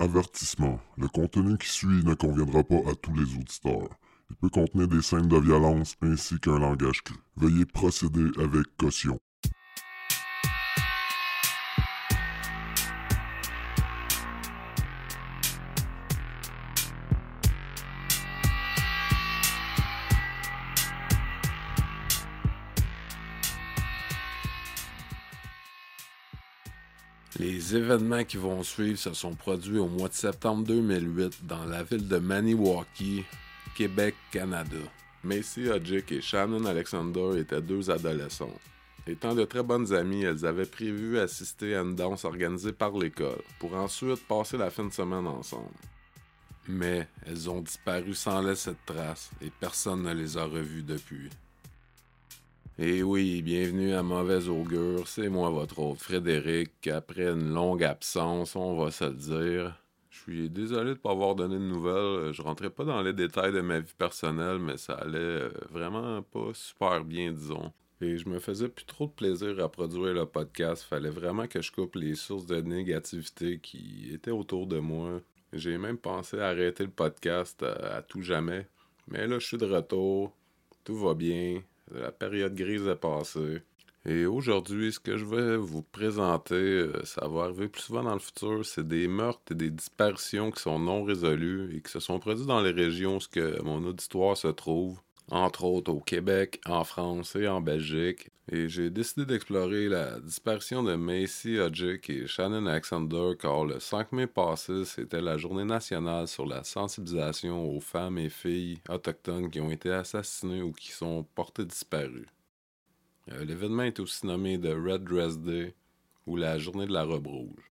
Avertissement. 0.00 0.78
Le 0.96 1.08
contenu 1.08 1.58
qui 1.58 1.68
suit 1.68 2.04
ne 2.04 2.14
conviendra 2.14 2.62
pas 2.62 2.88
à 2.88 2.94
tous 2.94 3.12
les 3.14 3.34
auditeurs. 3.34 3.88
Il 4.30 4.36
peut 4.36 4.48
contenir 4.48 4.86
des 4.86 5.02
scènes 5.02 5.26
de 5.26 5.36
violence 5.36 5.96
ainsi 6.02 6.38
qu'un 6.38 6.60
langage 6.60 7.02
cru. 7.02 7.16
Veuillez 7.36 7.66
procéder 7.66 8.30
avec 8.38 8.76
caution. 8.76 9.18
Les 27.68 27.76
événements 27.76 28.24
qui 28.24 28.38
vont 28.38 28.62
suivre 28.62 28.98
se 28.98 29.12
sont 29.12 29.34
produits 29.34 29.78
au 29.78 29.88
mois 29.88 30.08
de 30.08 30.14
septembre 30.14 30.64
2008 30.64 31.44
dans 31.44 31.66
la 31.66 31.82
ville 31.82 32.08
de 32.08 32.16
Maniwaki, 32.16 33.24
Québec, 33.76 34.14
Canada. 34.30 34.78
Macy 35.22 35.68
Hodgick 35.68 36.10
et 36.12 36.22
Shannon 36.22 36.64
Alexander 36.64 37.38
étaient 37.38 37.60
deux 37.60 37.90
adolescentes. 37.90 38.58
Étant 39.06 39.34
de 39.34 39.44
très 39.44 39.62
bonnes 39.62 39.92
amies, 39.92 40.22
elles 40.22 40.46
avaient 40.46 40.64
prévu 40.64 41.18
assister 41.18 41.74
à 41.76 41.82
une 41.82 41.94
danse 41.94 42.24
organisée 42.24 42.72
par 42.72 42.96
l'école, 42.96 43.42
pour 43.58 43.74
ensuite 43.74 44.26
passer 44.26 44.56
la 44.56 44.70
fin 44.70 44.84
de 44.84 44.92
semaine 44.92 45.26
ensemble. 45.26 45.68
Mais 46.68 47.06
elles 47.26 47.50
ont 47.50 47.60
disparu 47.60 48.14
sans 48.14 48.40
laisser 48.40 48.70
de 48.70 48.94
traces 48.94 49.30
et 49.42 49.50
personne 49.60 50.04
ne 50.04 50.14
les 50.14 50.38
a 50.38 50.44
revues 50.44 50.84
depuis. 50.84 51.28
Et 52.80 53.02
oui, 53.02 53.42
bienvenue 53.42 53.92
à 53.94 54.04
Mauvaise 54.04 54.48
Augure, 54.48 55.08
c'est 55.08 55.28
moi 55.28 55.50
votre 55.50 55.80
hôte 55.80 55.98
Frédéric. 55.98 56.86
Après 56.86 57.24
une 57.28 57.52
longue 57.52 57.82
absence, 57.82 58.54
on 58.54 58.76
va 58.76 58.92
se 58.92 59.04
le 59.06 59.14
dire. 59.14 59.82
Je 60.10 60.20
suis 60.20 60.48
désolé 60.48 60.84
de 60.84 60.90
ne 60.90 60.94
pas 60.94 61.10
avoir 61.10 61.34
donné 61.34 61.56
de 61.56 61.60
nouvelles. 61.60 62.32
Je 62.32 62.40
rentrais 62.40 62.70
pas 62.70 62.84
dans 62.84 63.02
les 63.02 63.12
détails 63.12 63.50
de 63.52 63.62
ma 63.62 63.80
vie 63.80 63.94
personnelle, 63.98 64.60
mais 64.60 64.76
ça 64.76 64.92
allait 64.92 65.18
euh, 65.18 65.50
vraiment 65.72 66.22
pas 66.22 66.50
super 66.54 67.04
bien, 67.04 67.32
disons. 67.32 67.72
Et 68.00 68.16
je 68.16 68.28
me 68.28 68.38
faisais 68.38 68.68
plus 68.68 68.84
trop 68.84 69.06
de 69.06 69.12
plaisir 69.12 69.58
à 69.58 69.68
produire 69.68 70.14
le 70.14 70.26
podcast. 70.26 70.84
Fallait 70.84 71.10
vraiment 71.10 71.48
que 71.48 71.60
je 71.60 71.72
coupe 71.72 71.96
les 71.96 72.14
sources 72.14 72.46
de 72.46 72.60
négativité 72.60 73.58
qui 73.58 74.08
étaient 74.12 74.30
autour 74.30 74.68
de 74.68 74.78
moi. 74.78 75.20
J'ai 75.52 75.78
même 75.78 75.98
pensé 75.98 76.38
arrêter 76.38 76.84
le 76.84 76.90
podcast 76.90 77.60
à, 77.60 77.96
à 77.96 78.02
tout 78.02 78.22
jamais. 78.22 78.68
Mais 79.08 79.26
là, 79.26 79.40
je 79.40 79.46
suis 79.48 79.58
de 79.58 79.66
retour. 79.66 80.32
Tout 80.84 80.96
va 80.96 81.14
bien. 81.14 81.60
La 81.94 82.12
période 82.12 82.54
grise 82.54 82.86
est 82.86 82.96
passée. 82.96 83.62
Et 84.04 84.26
aujourd'hui, 84.26 84.92
ce 84.92 85.00
que 85.00 85.16
je 85.16 85.24
vais 85.24 85.56
vous 85.56 85.82
présenter, 85.82 86.54
euh, 86.54 87.04
ça 87.04 87.26
va 87.28 87.44
arriver 87.44 87.68
plus 87.68 87.82
souvent 87.82 88.04
dans 88.04 88.14
le 88.14 88.20
futur, 88.20 88.64
c'est 88.64 88.86
des 88.86 89.08
meurtres 89.08 89.52
et 89.52 89.54
des 89.54 89.70
disparitions 89.70 90.50
qui 90.50 90.62
sont 90.62 90.78
non 90.78 91.02
résolues 91.02 91.76
et 91.76 91.82
qui 91.82 91.90
se 91.90 92.00
sont 92.00 92.18
produits 92.18 92.46
dans 92.46 92.62
les 92.62 92.70
régions 92.70 93.18
où 93.18 93.64
mon 93.64 93.84
auditoire 93.84 94.36
se 94.36 94.48
trouve 94.48 94.98
entre 95.30 95.64
autres 95.64 95.92
au 95.92 96.00
Québec, 96.00 96.60
en 96.66 96.84
France 96.84 97.36
et 97.36 97.48
en 97.48 97.60
Belgique. 97.60 98.30
Et 98.50 98.66
j'ai 98.70 98.88
décidé 98.88 99.26
d'explorer 99.26 99.88
la 99.88 100.20
disparition 100.20 100.82
de 100.82 100.94
Macy 100.94 101.58
Hodgick 101.58 102.08
et 102.08 102.26
Shannon 102.26 102.64
Alexander 102.64 103.32
car 103.38 103.66
le 103.66 103.78
5 103.78 104.12
mai 104.12 104.26
passé, 104.26 104.86
c'était 104.86 105.20
la 105.20 105.36
journée 105.36 105.66
nationale 105.66 106.26
sur 106.26 106.46
la 106.46 106.64
sensibilisation 106.64 107.70
aux 107.70 107.80
femmes 107.80 108.16
et 108.16 108.30
filles 108.30 108.78
autochtones 108.88 109.50
qui 109.50 109.60
ont 109.60 109.70
été 109.70 109.90
assassinées 109.90 110.62
ou 110.62 110.72
qui 110.72 110.92
sont 110.92 111.26
portées 111.34 111.66
disparues. 111.66 112.28
Euh, 113.32 113.44
l'événement 113.44 113.82
est 113.82 114.00
aussi 114.00 114.26
nommé 114.26 114.58
The 114.58 114.72
Red 114.72 115.04
Dress 115.04 115.38
Day 115.38 115.74
ou 116.26 116.36
la 116.36 116.56
journée 116.56 116.86
de 116.86 116.92
la 116.94 117.04
robe 117.04 117.26
rouge. 117.26 117.70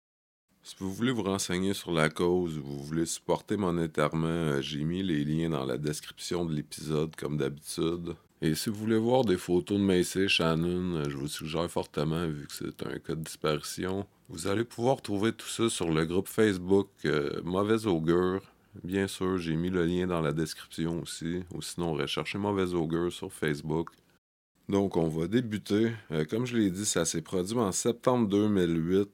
Si 0.62 0.76
vous 0.80 0.92
voulez 0.92 1.12
vous 1.12 1.22
renseigner 1.22 1.72
sur 1.72 1.92
la 1.92 2.10
cause 2.10 2.58
ou 2.58 2.62
vous 2.62 2.84
voulez 2.84 3.06
supporter 3.06 3.56
monétairement, 3.56 4.26
euh, 4.26 4.60
j'ai 4.60 4.84
mis 4.84 5.02
les 5.02 5.24
liens 5.24 5.48
dans 5.48 5.64
la 5.64 5.78
description 5.78 6.44
de 6.44 6.54
l'épisode 6.54 7.16
comme 7.16 7.38
d'habitude. 7.38 8.16
Et 8.40 8.54
si 8.54 8.70
vous 8.70 8.76
voulez 8.76 8.98
voir 8.98 9.24
des 9.24 9.36
photos 9.36 9.78
de 9.78 9.82
Macy 9.82 10.28
Shannon, 10.28 10.96
euh, 10.96 11.04
je 11.08 11.16
vous 11.16 11.26
suggère 11.28 11.68
fortement 11.70 12.26
vu 12.26 12.46
que 12.46 12.54
c'est 12.54 12.86
un 12.86 12.98
cas 12.98 13.14
de 13.14 13.22
disparition. 13.22 14.06
Vous 14.28 14.46
allez 14.46 14.64
pouvoir 14.64 15.02
trouver 15.02 15.32
tout 15.32 15.48
ça 15.48 15.68
sur 15.68 15.90
le 15.90 16.04
groupe 16.04 16.28
Facebook 16.28 16.88
euh, 17.04 17.42
Mauvaise 17.42 17.86
Augure. 17.86 18.42
Bien 18.84 19.08
sûr, 19.08 19.38
j'ai 19.38 19.56
mis 19.56 19.70
le 19.70 19.84
lien 19.84 20.06
dans 20.06 20.20
la 20.20 20.32
description 20.32 21.00
aussi. 21.02 21.42
Ou 21.52 21.62
sinon, 21.62 21.94
recherchez 21.94 22.38
Mauvaise 22.38 22.74
Augure 22.74 23.12
sur 23.12 23.32
Facebook. 23.32 23.90
Donc, 24.68 24.96
on 24.96 25.08
va 25.08 25.26
débuter. 25.26 25.92
comme 26.30 26.46
je 26.46 26.56
l'ai 26.56 26.70
dit, 26.70 26.84
ça 26.84 27.04
s'est 27.04 27.22
produit 27.22 27.56
en 27.56 27.72
septembre 27.72 28.28
2008 28.28 29.08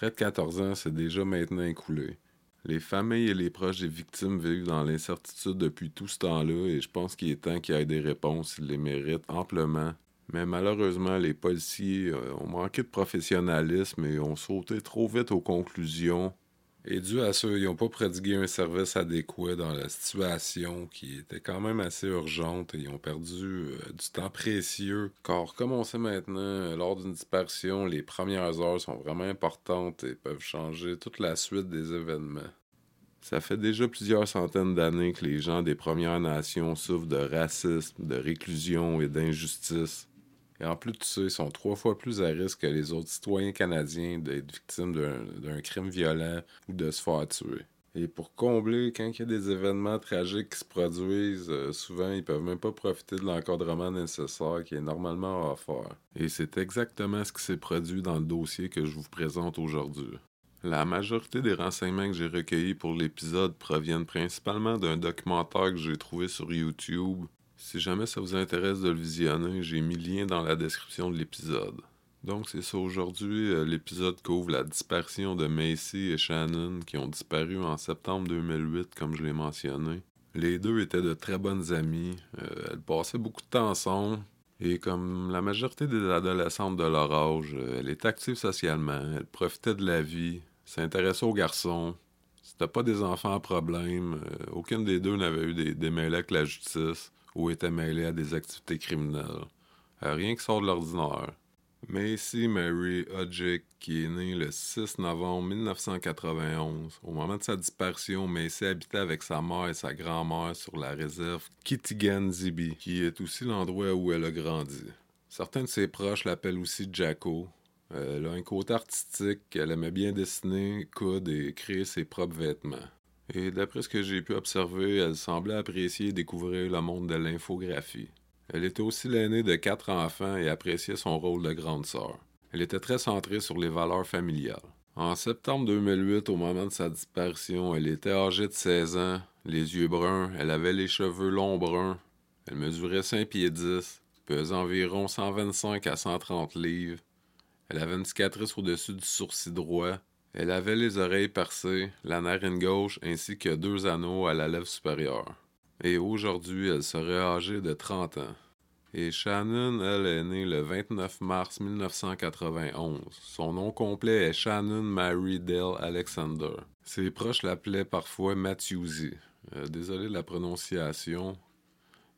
Près 0.00 0.08
de 0.08 0.14
14 0.14 0.60
ans, 0.62 0.74
c'est 0.74 0.94
déjà 0.94 1.26
maintenant 1.26 1.62
écoulé. 1.62 2.16
Les 2.64 2.80
familles 2.80 3.30
et 3.30 3.34
les 3.34 3.50
proches 3.50 3.80
des 3.80 3.88
victimes 3.88 4.38
vivent 4.38 4.66
dans 4.66 4.84
l'incertitude 4.84 5.56
depuis 5.56 5.90
tout 5.90 6.08
ce 6.08 6.18
temps-là 6.18 6.66
et 6.66 6.80
je 6.80 6.90
pense 6.90 7.16
qu'il 7.16 7.30
est 7.30 7.40
temps 7.40 7.60
qu'il 7.60 7.74
y 7.74 7.78
ait 7.78 7.86
des 7.86 8.00
réponses, 8.00 8.56
ils 8.58 8.66
les 8.66 8.76
méritent 8.76 9.24
amplement. 9.28 9.94
Mais 10.32 10.46
malheureusement, 10.46 11.16
les 11.16 11.34
policiers 11.34 12.10
euh, 12.10 12.34
ont 12.34 12.46
manqué 12.46 12.82
de 12.82 12.88
professionnalisme 12.88 14.04
et 14.04 14.20
ont 14.20 14.36
sauté 14.36 14.80
trop 14.80 15.08
vite 15.08 15.32
aux 15.32 15.40
conclusions 15.40 16.32
et 16.86 17.00
dû 17.00 17.20
à 17.20 17.32
ça, 17.32 17.48
ils 17.48 17.64
n'ont 17.64 17.76
pas 17.76 17.88
prodigué 17.88 18.36
un 18.36 18.46
service 18.46 18.96
adéquat 18.96 19.54
dans 19.54 19.72
la 19.72 19.88
situation 19.88 20.86
qui 20.86 21.18
était 21.18 21.40
quand 21.40 21.60
même 21.60 21.80
assez 21.80 22.06
urgente 22.06 22.74
et 22.74 22.78
ils 22.78 22.88
ont 22.88 22.98
perdu 22.98 23.44
euh, 23.44 23.78
du 23.92 24.10
temps 24.10 24.30
précieux. 24.30 25.12
Car 25.22 25.54
comme 25.54 25.72
on 25.72 25.84
sait 25.84 25.98
maintenant, 25.98 26.40
euh, 26.40 26.76
lors 26.76 26.96
d'une 26.96 27.12
disparition, 27.12 27.84
les 27.84 28.02
premières 28.02 28.60
heures 28.60 28.80
sont 28.80 28.96
vraiment 28.96 29.24
importantes 29.24 30.04
et 30.04 30.14
peuvent 30.14 30.40
changer 30.40 30.96
toute 30.96 31.18
la 31.18 31.36
suite 31.36 31.68
des 31.68 31.92
événements. 31.92 32.50
Ça 33.20 33.40
fait 33.40 33.58
déjà 33.58 33.86
plusieurs 33.86 34.26
centaines 34.26 34.74
d'années 34.74 35.12
que 35.12 35.24
les 35.24 35.40
gens 35.40 35.62
des 35.62 35.74
Premières 35.74 36.20
Nations 36.20 36.74
souffrent 36.74 37.06
de 37.06 37.16
racisme, 37.18 38.06
de 38.06 38.16
réclusion 38.16 39.02
et 39.02 39.08
d'injustice. 39.08 40.08
Et 40.60 40.66
en 40.66 40.76
plus 40.76 40.92
de 40.92 41.02
ça, 41.02 41.22
ils 41.22 41.30
sont 41.30 41.50
trois 41.50 41.76
fois 41.76 41.96
plus 41.96 42.20
à 42.22 42.28
risque 42.28 42.60
que 42.60 42.66
les 42.66 42.92
autres 42.92 43.08
citoyens 43.08 43.52
canadiens 43.52 44.18
d'être 44.18 44.52
victimes 44.52 44.92
d'un 44.92 45.60
crime 45.62 45.88
violent 45.88 46.42
ou 46.68 46.72
de 46.74 46.90
se 46.90 47.02
faire 47.02 47.26
tuer. 47.26 47.64
Et 47.94 48.06
pour 48.06 48.34
combler, 48.34 48.92
quand 48.94 49.08
il 49.08 49.18
y 49.18 49.22
a 49.22 49.24
des 49.24 49.50
événements 49.50 49.98
tragiques 49.98 50.50
qui 50.50 50.58
se 50.60 50.64
produisent, 50.64 51.50
euh, 51.50 51.72
souvent 51.72 52.12
ils 52.12 52.22
peuvent 52.22 52.42
même 52.42 52.58
pas 52.58 52.70
profiter 52.70 53.16
de 53.16 53.24
l'encadrement 53.24 53.90
nécessaire 53.90 54.62
qui 54.64 54.76
est 54.76 54.80
normalement 54.80 55.56
faire. 55.56 55.96
Et 56.14 56.28
c'est 56.28 56.56
exactement 56.56 57.24
ce 57.24 57.32
qui 57.32 57.42
s'est 57.42 57.56
produit 57.56 58.00
dans 58.00 58.20
le 58.20 58.24
dossier 58.24 58.68
que 58.68 58.86
je 58.86 58.94
vous 58.94 59.08
présente 59.10 59.58
aujourd'hui. 59.58 60.18
La 60.62 60.84
majorité 60.84 61.42
des 61.42 61.54
renseignements 61.54 62.06
que 62.06 62.12
j'ai 62.12 62.28
recueillis 62.28 62.74
pour 62.74 62.94
l'épisode 62.94 63.56
proviennent 63.56 64.06
principalement 64.06 64.78
d'un 64.78 64.96
documentaire 64.96 65.72
que 65.72 65.78
j'ai 65.78 65.96
trouvé 65.96 66.28
sur 66.28 66.52
YouTube 66.52 67.24
si 67.60 67.78
jamais 67.78 68.06
ça 68.06 68.22
vous 68.22 68.34
intéresse 68.34 68.80
de 68.80 68.88
le 68.88 68.98
visionner, 68.98 69.62
j'ai 69.62 69.82
mis 69.82 69.94
le 69.94 70.16
lien 70.16 70.26
dans 70.26 70.42
la 70.42 70.56
description 70.56 71.10
de 71.10 71.18
l'épisode. 71.18 71.76
Donc 72.24 72.48
c'est 72.48 72.62
ça, 72.62 72.78
aujourd'hui, 72.78 73.52
euh, 73.52 73.64
l'épisode 73.64 74.20
couvre 74.22 74.50
la 74.50 74.64
disparition 74.64 75.36
de 75.36 75.46
Macy 75.46 76.10
et 76.10 76.18
Shannon 76.18 76.80
qui 76.80 76.96
ont 76.96 77.06
disparu 77.06 77.62
en 77.62 77.76
septembre 77.76 78.28
2008, 78.28 78.94
comme 78.94 79.14
je 79.14 79.22
l'ai 79.22 79.34
mentionné. 79.34 80.00
Les 80.34 80.58
deux 80.58 80.80
étaient 80.80 81.02
de 81.02 81.12
très 81.12 81.36
bonnes 81.36 81.72
amies, 81.72 82.16
euh, 82.40 82.70
elles 82.70 82.80
passaient 82.80 83.18
beaucoup 83.18 83.42
de 83.42 83.46
temps 83.50 83.68
ensemble, 83.68 84.20
et 84.58 84.78
comme 84.78 85.30
la 85.30 85.42
majorité 85.42 85.86
des 85.86 86.10
adolescentes 86.10 86.78
de 86.78 86.84
leur 86.84 87.12
âge, 87.12 87.54
euh, 87.54 87.80
elle 87.80 87.90
est 87.90 88.06
active 88.06 88.36
socialement, 88.36 89.02
elle 89.16 89.26
profitait 89.26 89.74
de 89.74 89.84
la 89.84 90.00
vie, 90.00 90.40
s'intéressait 90.64 91.26
aux 91.26 91.34
garçons. 91.34 91.94
C'était 92.42 92.68
pas 92.68 92.82
des 92.82 93.02
enfants 93.02 93.34
à 93.34 93.40
problème, 93.40 94.20
aucune 94.50 94.84
des 94.84 94.98
deux 94.98 95.16
n'avait 95.16 95.44
eu 95.44 95.54
des 95.54 95.74
démêlés 95.74 96.16
avec 96.16 96.30
la 96.30 96.44
justice 96.44 97.12
ou 97.34 97.50
était 97.50 97.70
mêlé 97.70 98.04
à 98.04 98.12
des 98.12 98.34
activités 98.34 98.78
criminelles. 98.78 99.44
Euh, 100.02 100.14
rien 100.14 100.34
qui 100.34 100.42
sort 100.42 100.60
de 100.60 100.66
l'ordinaire. 100.66 101.32
Macy 101.88 102.46
Mary 102.46 103.06
Hodgick, 103.10 103.64
qui 103.78 104.04
est 104.04 104.08
née 104.08 104.34
le 104.34 104.50
6 104.50 104.98
novembre 104.98 105.48
1991. 105.48 107.00
Au 107.02 107.12
moment 107.12 107.36
de 107.36 107.42
sa 107.42 107.56
disparition, 107.56 108.28
Macy 108.28 108.66
habitait 108.66 108.98
avec 108.98 109.22
sa 109.22 109.40
mère 109.40 109.68
et 109.68 109.74
sa 109.74 109.94
grand-mère 109.94 110.54
sur 110.54 110.76
la 110.76 110.90
réserve 110.90 111.48
Kitigan-Zibi, 111.64 112.76
qui 112.76 113.02
est 113.02 113.20
aussi 113.20 113.44
l'endroit 113.44 113.94
où 113.94 114.12
elle 114.12 114.24
a 114.24 114.30
grandi. 114.30 114.84
Certains 115.28 115.62
de 115.62 115.68
ses 115.68 115.88
proches 115.88 116.24
l'appellent 116.24 116.58
aussi 116.58 116.88
Jacko. 116.92 117.48
Elle 117.92 118.26
a 118.26 118.32
un 118.32 118.42
côté 118.42 118.74
artistique, 118.74 119.40
elle 119.54 119.72
aimait 119.72 119.90
bien 119.90 120.12
dessiner, 120.12 120.86
coudre 120.94 121.32
et 121.32 121.52
créer 121.54 121.84
ses 121.84 122.04
propres 122.04 122.36
vêtements. 122.36 122.76
Et 123.32 123.50
d'après 123.50 123.82
ce 123.82 123.88
que 123.88 124.02
j'ai 124.02 124.22
pu 124.22 124.34
observer, 124.34 124.96
elle 124.96 125.16
semblait 125.16 125.54
apprécier 125.54 126.08
et 126.08 126.12
découvrir 126.12 126.70
le 126.70 126.80
monde 126.80 127.08
de 127.08 127.14
l'infographie. 127.14 128.08
Elle 128.52 128.64
était 128.64 128.82
aussi 128.82 129.08
l'aînée 129.08 129.44
de 129.44 129.54
quatre 129.54 129.90
enfants 129.90 130.36
et 130.36 130.48
appréciait 130.48 130.96
son 130.96 131.18
rôle 131.18 131.42
de 131.42 131.52
grande 131.52 131.86
sœur. 131.86 132.18
Elle 132.52 132.62
était 132.62 132.80
très 132.80 132.98
centrée 132.98 133.40
sur 133.40 133.56
les 133.56 133.68
valeurs 133.68 134.06
familiales. 134.06 134.58
En 134.96 135.14
septembre 135.14 135.66
2008, 135.66 136.28
au 136.28 136.36
moment 136.36 136.66
de 136.66 136.72
sa 136.72 136.90
disparition, 136.90 137.76
elle 137.76 137.86
était 137.86 138.10
âgée 138.10 138.48
de 138.48 138.52
16 138.52 138.96
ans, 138.96 139.22
les 139.44 139.76
yeux 139.76 139.86
bruns, 139.86 140.32
elle 140.36 140.50
avait 140.50 140.72
les 140.72 140.88
cheveux 140.88 141.30
longs 141.30 141.58
bruns, 141.58 141.98
elle 142.46 142.56
mesurait 142.56 143.04
5 143.04 143.28
pieds 143.28 143.50
10, 143.50 144.02
pesait 144.26 144.54
environ 144.54 145.06
125 145.06 145.86
à 145.86 145.94
130 145.94 146.56
livres. 146.56 147.00
Elle 147.68 147.78
avait 147.78 147.94
une 147.94 148.04
cicatrice 148.04 148.58
au-dessus 148.58 148.94
du 148.94 149.04
sourcil 149.04 149.54
droit, 149.54 149.98
Elle 150.32 150.50
avait 150.50 150.76
les 150.76 150.98
oreilles 150.98 151.28
percées, 151.28 151.90
la 152.04 152.20
narine 152.20 152.58
gauche 152.58 153.00
ainsi 153.02 153.36
que 153.36 153.54
deux 153.54 153.86
anneaux 153.86 154.26
à 154.26 154.34
la 154.34 154.46
lèvre 154.46 154.66
supérieure. 154.66 155.34
Et 155.82 155.98
aujourd'hui, 155.98 156.68
elle 156.68 156.82
serait 156.82 157.20
âgée 157.20 157.60
de 157.60 157.72
30 157.72 158.18
ans. 158.18 158.36
Et 158.92 159.12
Shannon, 159.12 159.80
elle, 159.82 160.06
est 160.06 160.24
née 160.24 160.44
le 160.44 160.60
29 160.60 161.20
mars 161.20 161.60
1991. 161.60 163.00
Son 163.10 163.52
nom 163.52 163.70
complet 163.70 164.28
est 164.28 164.32
Shannon 164.32 164.82
Mary 164.82 165.38
Dale 165.38 165.76
Alexander. 165.78 166.54
Ses 166.82 167.10
proches 167.10 167.42
l'appelaient 167.42 167.84
parfois 167.84 168.34
Matthewsy. 168.34 169.12
Euh, 169.54 169.66
désolé 169.68 170.08
de 170.08 170.12
la 170.12 170.22
prononciation. 170.22 171.36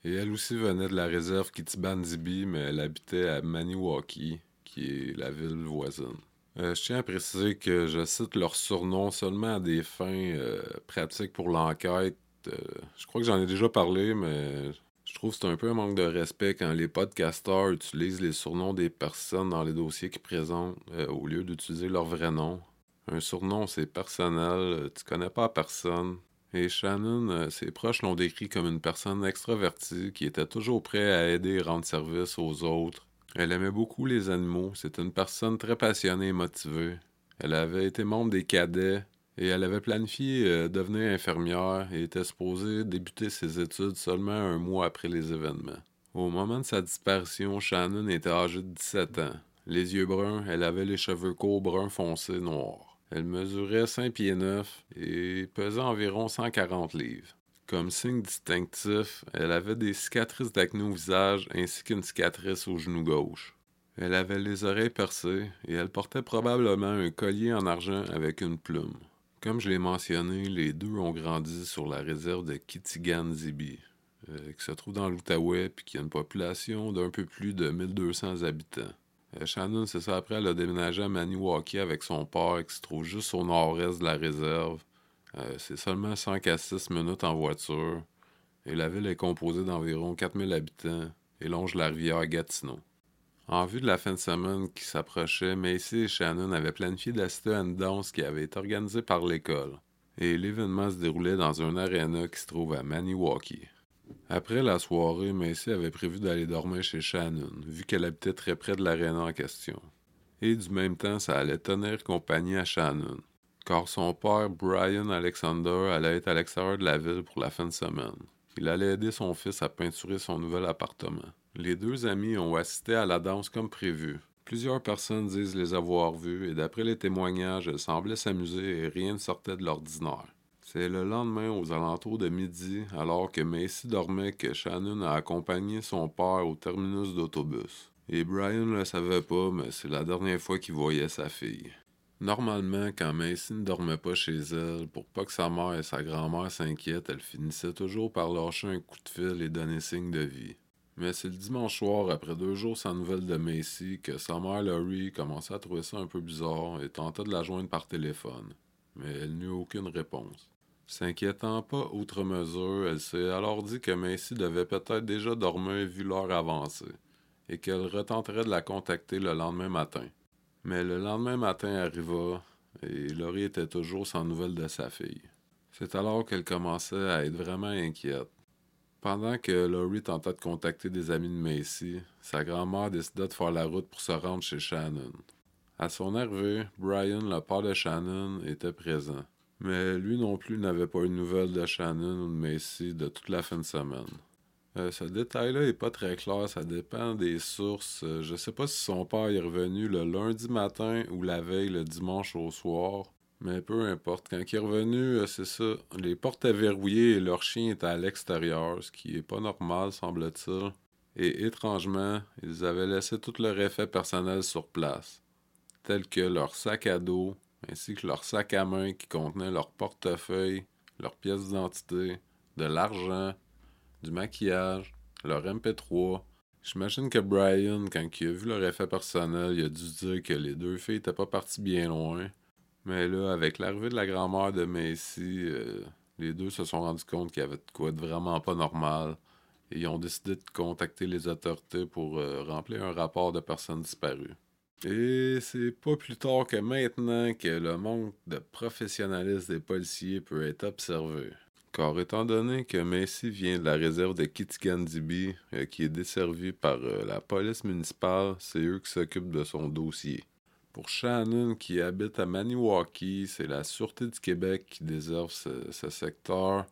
Et 0.04 0.14
elle 0.14 0.32
aussi 0.32 0.56
venait 0.56 0.88
de 0.88 0.96
la 0.96 1.06
réserve 1.06 1.50
Kitiban-Zibi, 1.52 2.46
mais 2.46 2.60
elle 2.60 2.80
habitait 2.80 3.28
à 3.28 3.42
Maniwaki, 3.42 4.40
qui 4.64 4.86
est 4.86 5.16
la 5.16 5.30
ville 5.30 5.64
voisine. 5.64 6.16
Euh, 6.58 6.74
je 6.74 6.82
tiens 6.82 6.98
à 6.98 7.02
préciser 7.02 7.56
que 7.56 7.86
je 7.86 8.04
cite 8.04 8.34
leur 8.36 8.54
surnom 8.56 9.10
seulement 9.10 9.56
à 9.56 9.60
des 9.60 9.82
fins 9.82 10.06
euh, 10.06 10.62
pratiques 10.86 11.32
pour 11.32 11.48
l'enquête. 11.48 12.16
je 12.96 13.06
crois 13.06 13.20
que 13.20 13.26
j'en 13.26 13.40
ai 13.40 13.46
déjà 13.46 13.68
parlé, 13.68 14.14
mais 14.14 14.72
je 15.04 15.14
trouve 15.14 15.32
que 15.32 15.38
c'est 15.38 15.46
un 15.46 15.56
peu 15.56 15.70
un 15.70 15.74
manque 15.74 15.96
de 15.96 16.02
respect 16.02 16.54
quand 16.54 16.72
les 16.72 16.88
podcasteurs 16.88 17.70
utilisent 17.70 18.20
les 18.20 18.32
surnoms 18.32 18.74
des 18.74 18.90
personnes 18.90 19.50
dans 19.50 19.62
les 19.64 19.72
dossiers 19.72 20.10
qu'ils 20.10 20.22
présentent 20.22 20.76
au 21.08 21.26
lieu 21.26 21.44
d'utiliser 21.44 21.88
leur 21.88 22.04
vrai 22.04 22.30
nom. 22.30 22.60
Un 23.08 23.20
surnom, 23.20 23.66
c'est 23.66 23.86
personnel, 23.86 24.90
tu 24.94 25.04
connais 25.04 25.30
pas 25.30 25.48
personne, 25.48 26.18
et 26.54 26.68
Shannon, 26.68 27.30
euh, 27.30 27.50
ses 27.50 27.70
proches 27.70 28.02
l'ont 28.02 28.14
décrit 28.14 28.48
comme 28.48 28.66
une 28.66 28.80
personne 28.80 29.24
extravertie 29.24 30.12
qui 30.12 30.26
était 30.26 30.46
toujours 30.46 30.82
prête 30.82 31.00
à 31.00 31.30
aider 31.30 31.54
et 31.54 31.62
rendre 31.62 31.86
service 31.86 32.38
aux 32.38 32.62
autres. 32.64 33.06
Elle 33.34 33.52
aimait 33.52 33.70
beaucoup 33.70 34.04
les 34.04 34.28
animaux, 34.28 34.72
c'était 34.74 35.02
une 35.02 35.12
personne 35.12 35.56
très 35.56 35.76
passionnée 35.76 36.28
et 36.28 36.32
motivée. 36.32 36.98
Elle 37.38 37.54
avait 37.54 37.86
été 37.86 38.04
membre 38.04 38.30
des 38.30 38.44
cadets 38.44 39.04
et 39.38 39.46
elle 39.46 39.64
avait 39.64 39.80
planifié 39.80 40.46
euh, 40.46 40.68
devenir 40.68 41.10
infirmière 41.12 41.88
et 41.92 42.02
était 42.02 42.24
supposée 42.24 42.84
débuter 42.84 43.30
ses 43.30 43.58
études 43.58 43.96
seulement 43.96 44.32
un 44.32 44.58
mois 44.58 44.86
après 44.86 45.08
les 45.08 45.32
événements. 45.32 45.80
Au 46.14 46.28
moment 46.28 46.58
de 46.58 46.64
sa 46.64 46.82
disparition, 46.82 47.58
Shannon 47.58 48.06
était 48.08 48.28
âgée 48.28 48.60
de 48.60 48.74
17 48.74 49.18
ans. 49.18 49.32
Les 49.66 49.94
yeux 49.94 50.04
bruns, 50.04 50.44
elle 50.46 50.62
avait 50.62 50.84
les 50.84 50.98
cheveux 50.98 51.32
courts 51.32 51.62
bruns 51.62 51.88
foncés 51.88 52.40
noirs. 52.40 52.98
Elle 53.10 53.24
mesurait 53.24 53.86
5 53.86 54.12
pieds 54.12 54.34
9 54.34 54.84
et 54.96 55.46
pesait 55.54 55.80
environ 55.80 56.28
140 56.28 56.94
livres. 56.94 57.36
Comme 57.72 57.90
signe 57.90 58.20
distinctif, 58.20 59.24
elle 59.32 59.50
avait 59.50 59.76
des 59.76 59.94
cicatrices 59.94 60.52
d'acné 60.52 60.82
au 60.82 60.92
visage 60.92 61.48
ainsi 61.54 61.82
qu'une 61.82 62.02
cicatrice 62.02 62.68
au 62.68 62.76
genou 62.76 63.02
gauche. 63.02 63.56
Elle 63.96 64.12
avait 64.12 64.38
les 64.38 64.64
oreilles 64.64 64.90
percées 64.90 65.46
et 65.66 65.72
elle 65.72 65.88
portait 65.88 66.20
probablement 66.20 66.90
un 66.90 67.10
collier 67.10 67.54
en 67.54 67.64
argent 67.64 68.04
avec 68.12 68.42
une 68.42 68.58
plume. 68.58 68.92
Comme 69.40 69.58
je 69.58 69.70
l'ai 69.70 69.78
mentionné, 69.78 70.50
les 70.50 70.74
deux 70.74 70.98
ont 70.98 71.12
grandi 71.12 71.64
sur 71.64 71.86
la 71.86 72.02
réserve 72.02 72.44
de 72.44 72.56
Kitigan-Zibi, 72.56 73.78
euh, 74.28 74.52
qui 74.52 74.64
se 74.66 74.72
trouve 74.72 74.92
dans 74.92 75.08
l'Outaouais 75.08 75.64
et 75.64 75.82
qui 75.82 75.96
a 75.96 76.02
une 76.02 76.10
population 76.10 76.92
d'un 76.92 77.08
peu 77.08 77.24
plus 77.24 77.54
de 77.54 77.70
1200 77.70 78.42
habitants. 78.42 78.82
Euh, 79.40 79.46
Shannon, 79.46 79.86
c'est 79.86 80.02
ça, 80.02 80.18
après, 80.18 80.34
elle 80.34 80.48
a 80.48 80.52
déménagé 80.52 81.02
à 81.02 81.08
Maniwaki 81.08 81.78
avec 81.78 82.02
son 82.02 82.26
père 82.26 82.66
qui 82.68 82.74
se 82.74 82.82
trouve 82.82 83.04
juste 83.04 83.32
au 83.32 83.46
nord-est 83.46 83.98
de 83.98 84.04
la 84.04 84.18
réserve. 84.18 84.84
Euh, 85.38 85.54
c'est 85.58 85.78
seulement 85.78 86.14
5 86.14 86.46
à 86.46 86.58
6 86.58 86.90
minutes 86.90 87.24
en 87.24 87.34
voiture. 87.34 88.02
Et 88.66 88.74
la 88.74 88.88
ville 88.88 89.06
est 89.06 89.16
composée 89.16 89.64
d'environ 89.64 90.14
4000 90.14 90.52
habitants 90.52 91.10
et 91.40 91.48
longe 91.48 91.74
la 91.74 91.88
rivière 91.88 92.24
Gatineau. 92.26 92.78
En 93.48 93.66
vue 93.66 93.80
de 93.80 93.86
la 93.86 93.98
fin 93.98 94.12
de 94.12 94.18
semaine 94.18 94.68
qui 94.72 94.84
s'approchait, 94.84 95.56
Macy 95.56 96.02
et 96.02 96.08
Shannon 96.08 96.52
avaient 96.52 96.72
planifié 96.72 97.12
d'assister 97.12 97.54
à 97.54 97.60
une 97.60 97.76
danse 97.76 98.12
qui 98.12 98.22
avait 98.22 98.44
été 98.44 98.58
organisée 98.58 99.02
par 99.02 99.26
l'école. 99.26 99.80
Et 100.18 100.38
l'événement 100.38 100.90
se 100.90 100.96
déroulait 100.96 101.36
dans 101.36 101.60
un 101.60 101.76
aréna 101.76 102.28
qui 102.28 102.40
se 102.40 102.46
trouve 102.46 102.74
à 102.74 102.82
Maniwaki. 102.82 103.62
Après 104.28 104.62
la 104.62 104.78
soirée, 104.78 105.32
Macy 105.32 105.70
avait 105.72 105.90
prévu 105.90 106.20
d'aller 106.20 106.46
dormir 106.46 106.82
chez 106.82 107.00
Shannon, 107.00 107.50
vu 107.66 107.84
qu'elle 107.84 108.04
habitait 108.04 108.32
très 108.32 108.54
près 108.54 108.76
de 108.76 108.84
l'aréna 108.84 109.20
en 109.20 109.32
question. 109.32 109.80
Et 110.40 110.54
du 110.54 110.70
même 110.70 110.96
temps, 110.96 111.18
ça 111.18 111.38
allait 111.38 111.58
tenir 111.58 112.02
compagnie 112.04 112.56
à 112.56 112.64
Shannon, 112.64 113.18
car 113.64 113.88
son 113.88 114.14
père, 114.14 114.50
Brian 114.50 115.10
Alexander, 115.10 115.90
allait 115.92 116.16
être 116.16 116.28
à 116.28 116.34
l'extérieur 116.34 116.78
de 116.78 116.84
la 116.84 116.98
ville 116.98 117.22
pour 117.22 117.40
la 117.40 117.50
fin 117.50 117.66
de 117.66 117.72
semaine. 117.72 118.16
Il 118.58 118.68
allait 118.68 118.94
aider 118.94 119.10
son 119.10 119.32
fils 119.34 119.62
à 119.62 119.68
peinturer 119.68 120.18
son 120.18 120.38
nouvel 120.38 120.66
appartement. 120.66 121.32
Les 121.54 121.76
deux 121.76 122.06
amis 122.06 122.36
ont 122.36 122.56
assisté 122.56 122.94
à 122.94 123.06
la 123.06 123.18
danse 123.18 123.48
comme 123.48 123.70
prévu. 123.70 124.20
Plusieurs 124.44 124.82
personnes 124.82 125.28
disent 125.28 125.56
les 125.56 125.74
avoir 125.74 126.12
vus 126.12 126.50
et 126.50 126.54
d'après 126.54 126.84
les 126.84 126.98
témoignages, 126.98 127.68
elles 127.68 127.78
semblaient 127.78 128.16
s'amuser 128.16 128.78
et 128.78 128.88
rien 128.88 129.14
ne 129.14 129.18
sortait 129.18 129.56
de 129.56 129.64
l'ordinaire. 129.64 130.26
C'est 130.60 130.88
le 130.88 131.04
lendemain 131.04 131.50
aux 131.50 131.72
alentours 131.72 132.18
de 132.18 132.28
midi, 132.28 132.82
alors 132.96 133.30
que 133.30 133.42
Macy 133.42 133.88
dormait, 133.88 134.32
que 134.32 134.52
Shannon 134.54 135.02
a 135.02 135.12
accompagné 135.12 135.82
son 135.82 136.08
père 136.08 136.46
au 136.46 136.54
terminus 136.54 137.14
d'autobus. 137.14 137.90
Et 138.08 138.24
Brian 138.24 138.66
ne 138.66 138.76
le 138.76 138.84
savait 138.84 139.22
pas, 139.22 139.50
mais 139.50 139.70
c'est 139.70 139.90
la 139.90 140.04
dernière 140.04 140.40
fois 140.40 140.58
qu'il 140.58 140.74
voyait 140.74 141.08
sa 141.08 141.28
fille. 141.28 141.72
Normalement, 142.22 142.90
quand 142.96 143.12
Macy 143.12 143.52
ne 143.52 143.64
dormait 143.64 143.96
pas 143.96 144.14
chez 144.14 144.38
elle, 144.52 144.86
pour 144.86 145.06
pas 145.06 145.24
que 145.24 145.32
sa 145.32 145.50
mère 145.50 145.74
et 145.74 145.82
sa 145.82 146.04
grand-mère 146.04 146.52
s'inquiètent, 146.52 147.10
elle 147.10 147.18
finissait 147.18 147.72
toujours 147.72 148.12
par 148.12 148.32
lâcher 148.32 148.68
un 148.68 148.78
coup 148.78 148.96
de 149.04 149.08
fil 149.08 149.42
et 149.42 149.48
donner 149.48 149.80
signe 149.80 150.12
de 150.12 150.20
vie. 150.20 150.54
Mais 150.96 151.12
c'est 151.12 151.26
le 151.26 151.34
dimanche 151.34 151.78
soir, 151.78 152.10
après 152.10 152.36
deux 152.36 152.54
jours 152.54 152.78
sans 152.78 152.94
nouvelles 152.94 153.26
de 153.26 153.36
Macy, 153.36 153.98
que 154.00 154.18
sa 154.18 154.38
mère 154.38 154.62
Laurie 154.62 155.10
commençait 155.10 155.54
à 155.54 155.58
trouver 155.58 155.82
ça 155.82 155.96
un 155.96 156.06
peu 156.06 156.20
bizarre 156.20 156.80
et 156.80 156.90
tenta 156.90 157.24
de 157.24 157.32
la 157.32 157.42
joindre 157.42 157.68
par 157.68 157.88
téléphone. 157.88 158.54
Mais 158.94 159.12
elle 159.22 159.36
n'eut 159.36 159.48
aucune 159.48 159.88
réponse. 159.88 160.48
S'inquiétant 160.86 161.62
pas 161.62 161.90
outre 161.92 162.22
mesure, 162.22 162.86
elle 162.86 163.00
s'est 163.00 163.30
alors 163.30 163.64
dit 163.64 163.80
que 163.80 163.90
Macy 163.90 164.34
devait 164.34 164.66
peut-être 164.66 165.00
déjà 165.00 165.34
dormir 165.34 165.88
vu 165.88 166.04
l'heure 166.04 166.30
avancée, 166.30 166.84
et 167.48 167.58
qu'elle 167.58 167.86
retenterait 167.86 168.44
de 168.44 168.50
la 168.50 168.62
contacter 168.62 169.18
le 169.18 169.34
lendemain 169.34 169.68
matin. 169.68 170.06
Mais 170.64 170.84
le 170.84 170.98
lendemain 170.98 171.36
matin 171.36 171.74
arriva, 171.74 172.42
et 172.82 173.08
Laurie 173.08 173.44
était 173.44 173.66
toujours 173.66 174.06
sans 174.06 174.24
nouvelles 174.24 174.54
de 174.54 174.68
sa 174.68 174.90
fille. 174.90 175.22
C'est 175.72 175.94
alors 175.94 176.24
qu'elle 176.24 176.44
commençait 176.44 177.10
à 177.10 177.24
être 177.24 177.34
vraiment 177.34 177.66
inquiète. 177.66 178.30
Pendant 179.00 179.36
que 179.38 179.66
Laurie 179.66 180.02
tentait 180.02 180.32
de 180.32 180.40
contacter 180.40 180.88
des 180.88 181.10
amis 181.10 181.28
de 181.28 181.34
Macy, 181.34 182.00
sa 182.20 182.44
grand-mère 182.44 182.90
décida 182.90 183.26
de 183.26 183.32
faire 183.32 183.50
la 183.50 183.64
route 183.64 183.88
pour 183.88 184.00
se 184.00 184.12
rendre 184.12 184.44
chez 184.44 184.60
Shannon. 184.60 185.12
À 185.78 185.88
son 185.88 186.14
arrivée, 186.14 186.64
Brian, 186.78 187.22
le 187.22 187.40
père 187.40 187.62
de 187.62 187.74
Shannon, 187.74 188.40
était 188.46 188.72
présent. 188.72 189.24
Mais 189.58 189.98
lui 189.98 190.16
non 190.16 190.36
plus 190.36 190.58
n'avait 190.58 190.86
pas 190.86 191.02
une 191.02 191.16
nouvelle 191.16 191.52
de 191.52 191.66
Shannon 191.66 192.26
ou 192.26 192.28
de 192.28 192.34
Macy 192.34 192.94
de 192.94 193.08
toute 193.08 193.28
la 193.28 193.42
fin 193.42 193.58
de 193.58 193.64
semaine. 193.64 194.06
Euh, 194.78 194.90
ce 194.90 195.04
détail-là 195.04 195.62
est 195.64 195.74
pas 195.74 195.90
très 195.90 196.16
clair, 196.16 196.48
ça 196.48 196.64
dépend 196.64 197.14
des 197.14 197.38
sources. 197.38 198.02
Euh, 198.04 198.22
je 198.22 198.36
sais 198.36 198.52
pas 198.52 198.66
si 198.66 198.82
son 198.82 199.04
père 199.04 199.28
est 199.28 199.40
revenu 199.40 199.86
le 199.86 200.04
lundi 200.04 200.48
matin 200.48 201.04
ou 201.10 201.22
la 201.22 201.42
veille 201.42 201.68
le 201.68 201.84
dimanche 201.84 202.34
au 202.34 202.50
soir. 202.50 203.04
Mais 203.40 203.60
peu 203.60 203.82
importe. 203.82 204.28
Quand 204.30 204.40
il 204.40 204.56
est 204.56 204.58
revenu, 204.58 205.18
euh, 205.18 205.26
c'est 205.26 205.44
ça. 205.44 205.74
Les 205.98 206.16
portes 206.16 206.44
étaient 206.44 206.56
verrouillées 206.56 207.16
et 207.16 207.20
leur 207.20 207.42
chien 207.42 207.72
était 207.72 207.86
à 207.86 207.96
l'extérieur, 207.98 208.82
ce 208.82 208.90
qui 208.92 209.16
est 209.16 209.22
pas 209.22 209.40
normal, 209.40 209.92
semble-t-il. 209.92 210.72
Et 211.16 211.44
étrangement, 211.44 212.22
ils 212.42 212.64
avaient 212.64 212.86
laissé 212.86 213.18
tout 213.18 213.34
leur 213.38 213.58
effet 213.60 213.86
personnel 213.86 214.42
sur 214.42 214.66
place, 214.66 215.22
tel 215.82 216.06
que 216.06 216.20
leur 216.20 216.54
sac 216.54 216.86
à 216.86 216.98
dos, 216.98 217.36
ainsi 217.70 217.94
que 217.94 218.06
leur 218.06 218.24
sac 218.24 218.54
à 218.54 218.64
main 218.64 218.92
qui 218.94 219.06
contenait 219.08 219.50
leur 219.50 219.70
portefeuille, 219.70 220.64
leurs 220.98 221.16
pièces 221.16 221.48
d'identité, 221.48 222.18
de 222.56 222.64
l'argent, 222.64 223.34
du 224.02 224.10
maquillage, 224.10 224.92
leur 225.24 225.44
MP3. 225.44 226.22
J'imagine 226.62 227.10
que 227.10 227.18
Brian, 227.18 227.86
quand 227.92 228.20
il 228.20 228.28
a 228.28 228.32
vu 228.32 228.48
leur 228.48 228.64
effet 228.64 228.86
personnel, 228.86 229.54
il 229.58 229.64
a 229.64 229.68
dû 229.68 229.90
dire 230.00 230.22
que 230.22 230.34
les 230.34 230.54
deux 230.54 230.76
filles 230.76 230.96
n'étaient 230.96 231.12
pas 231.12 231.26
parties 231.26 231.60
bien 231.60 231.88
loin. 231.88 232.30
Mais 232.84 233.08
là, 233.08 233.32
avec 233.32 233.58
l'arrivée 233.58 233.88
de 233.88 233.96
la 233.96 234.06
grand-mère 234.06 234.52
de 234.52 234.64
Macy, 234.64 235.44
euh, 235.44 235.80
les 236.18 236.32
deux 236.32 236.50
se 236.50 236.64
sont 236.64 236.80
rendus 236.80 237.04
compte 237.04 237.32
qu'il 237.32 237.42
y 237.42 237.46
avait 237.46 237.56
de 237.56 237.72
quoi 237.72 237.92
de 237.92 238.00
vraiment 238.00 238.40
pas 238.40 238.54
normal. 238.54 239.16
Et 239.70 239.80
ils 239.80 239.86
ont 239.88 239.98
décidé 239.98 240.36
de 240.36 240.42
contacter 240.52 241.06
les 241.06 241.28
autorités 241.28 241.86
pour 241.86 242.18
euh, 242.18 242.42
remplir 242.42 242.84
un 242.84 242.92
rapport 242.92 243.32
de 243.32 243.40
personnes 243.40 243.82
disparues. 243.82 244.34
Et 244.84 245.38
c'est 245.40 245.70
pas 245.70 245.96
plus 245.96 246.16
tard 246.16 246.46
que 246.46 246.56
maintenant 246.56 247.32
que 247.34 247.48
le 247.48 247.76
manque 247.76 248.14
de 248.26 248.38
professionnalisme 248.38 249.54
des 249.54 249.60
policiers 249.60 250.20
peut 250.20 250.44
être 250.46 250.64
observé. 250.64 251.30
Car 251.72 251.98
étant 251.98 252.24
donné 252.24 252.64
que 252.64 252.76
Macy 252.76 253.30
vient 253.30 253.58
de 253.58 253.64
la 253.64 253.74
réserve 253.74 254.14
de 254.14 254.24
Kitigan-Dibi, 254.24 255.34
euh, 255.54 255.64
qui 255.64 255.84
est 255.84 255.88
desservie 255.88 256.52
par 256.52 256.76
euh, 256.76 257.04
la 257.06 257.20
police 257.20 257.64
municipale, 257.64 258.34
c'est 258.38 258.60
eux 258.60 258.78
qui 258.78 258.90
s'occupent 258.90 259.30
de 259.30 259.42
son 259.42 259.68
dossier. 259.68 260.22
Pour 260.72 260.88
Shannon, 260.88 261.54
qui 261.54 261.80
habite 261.80 262.18
à 262.18 262.26
Maniwaki, 262.26 263.26
c'est 263.26 263.46
la 263.46 263.64
Sûreté 263.64 264.06
du 264.06 264.20
Québec 264.20 264.66
qui 264.68 264.84
déserve 264.84 265.32
ce, 265.32 265.90
secteur. 265.90 266.66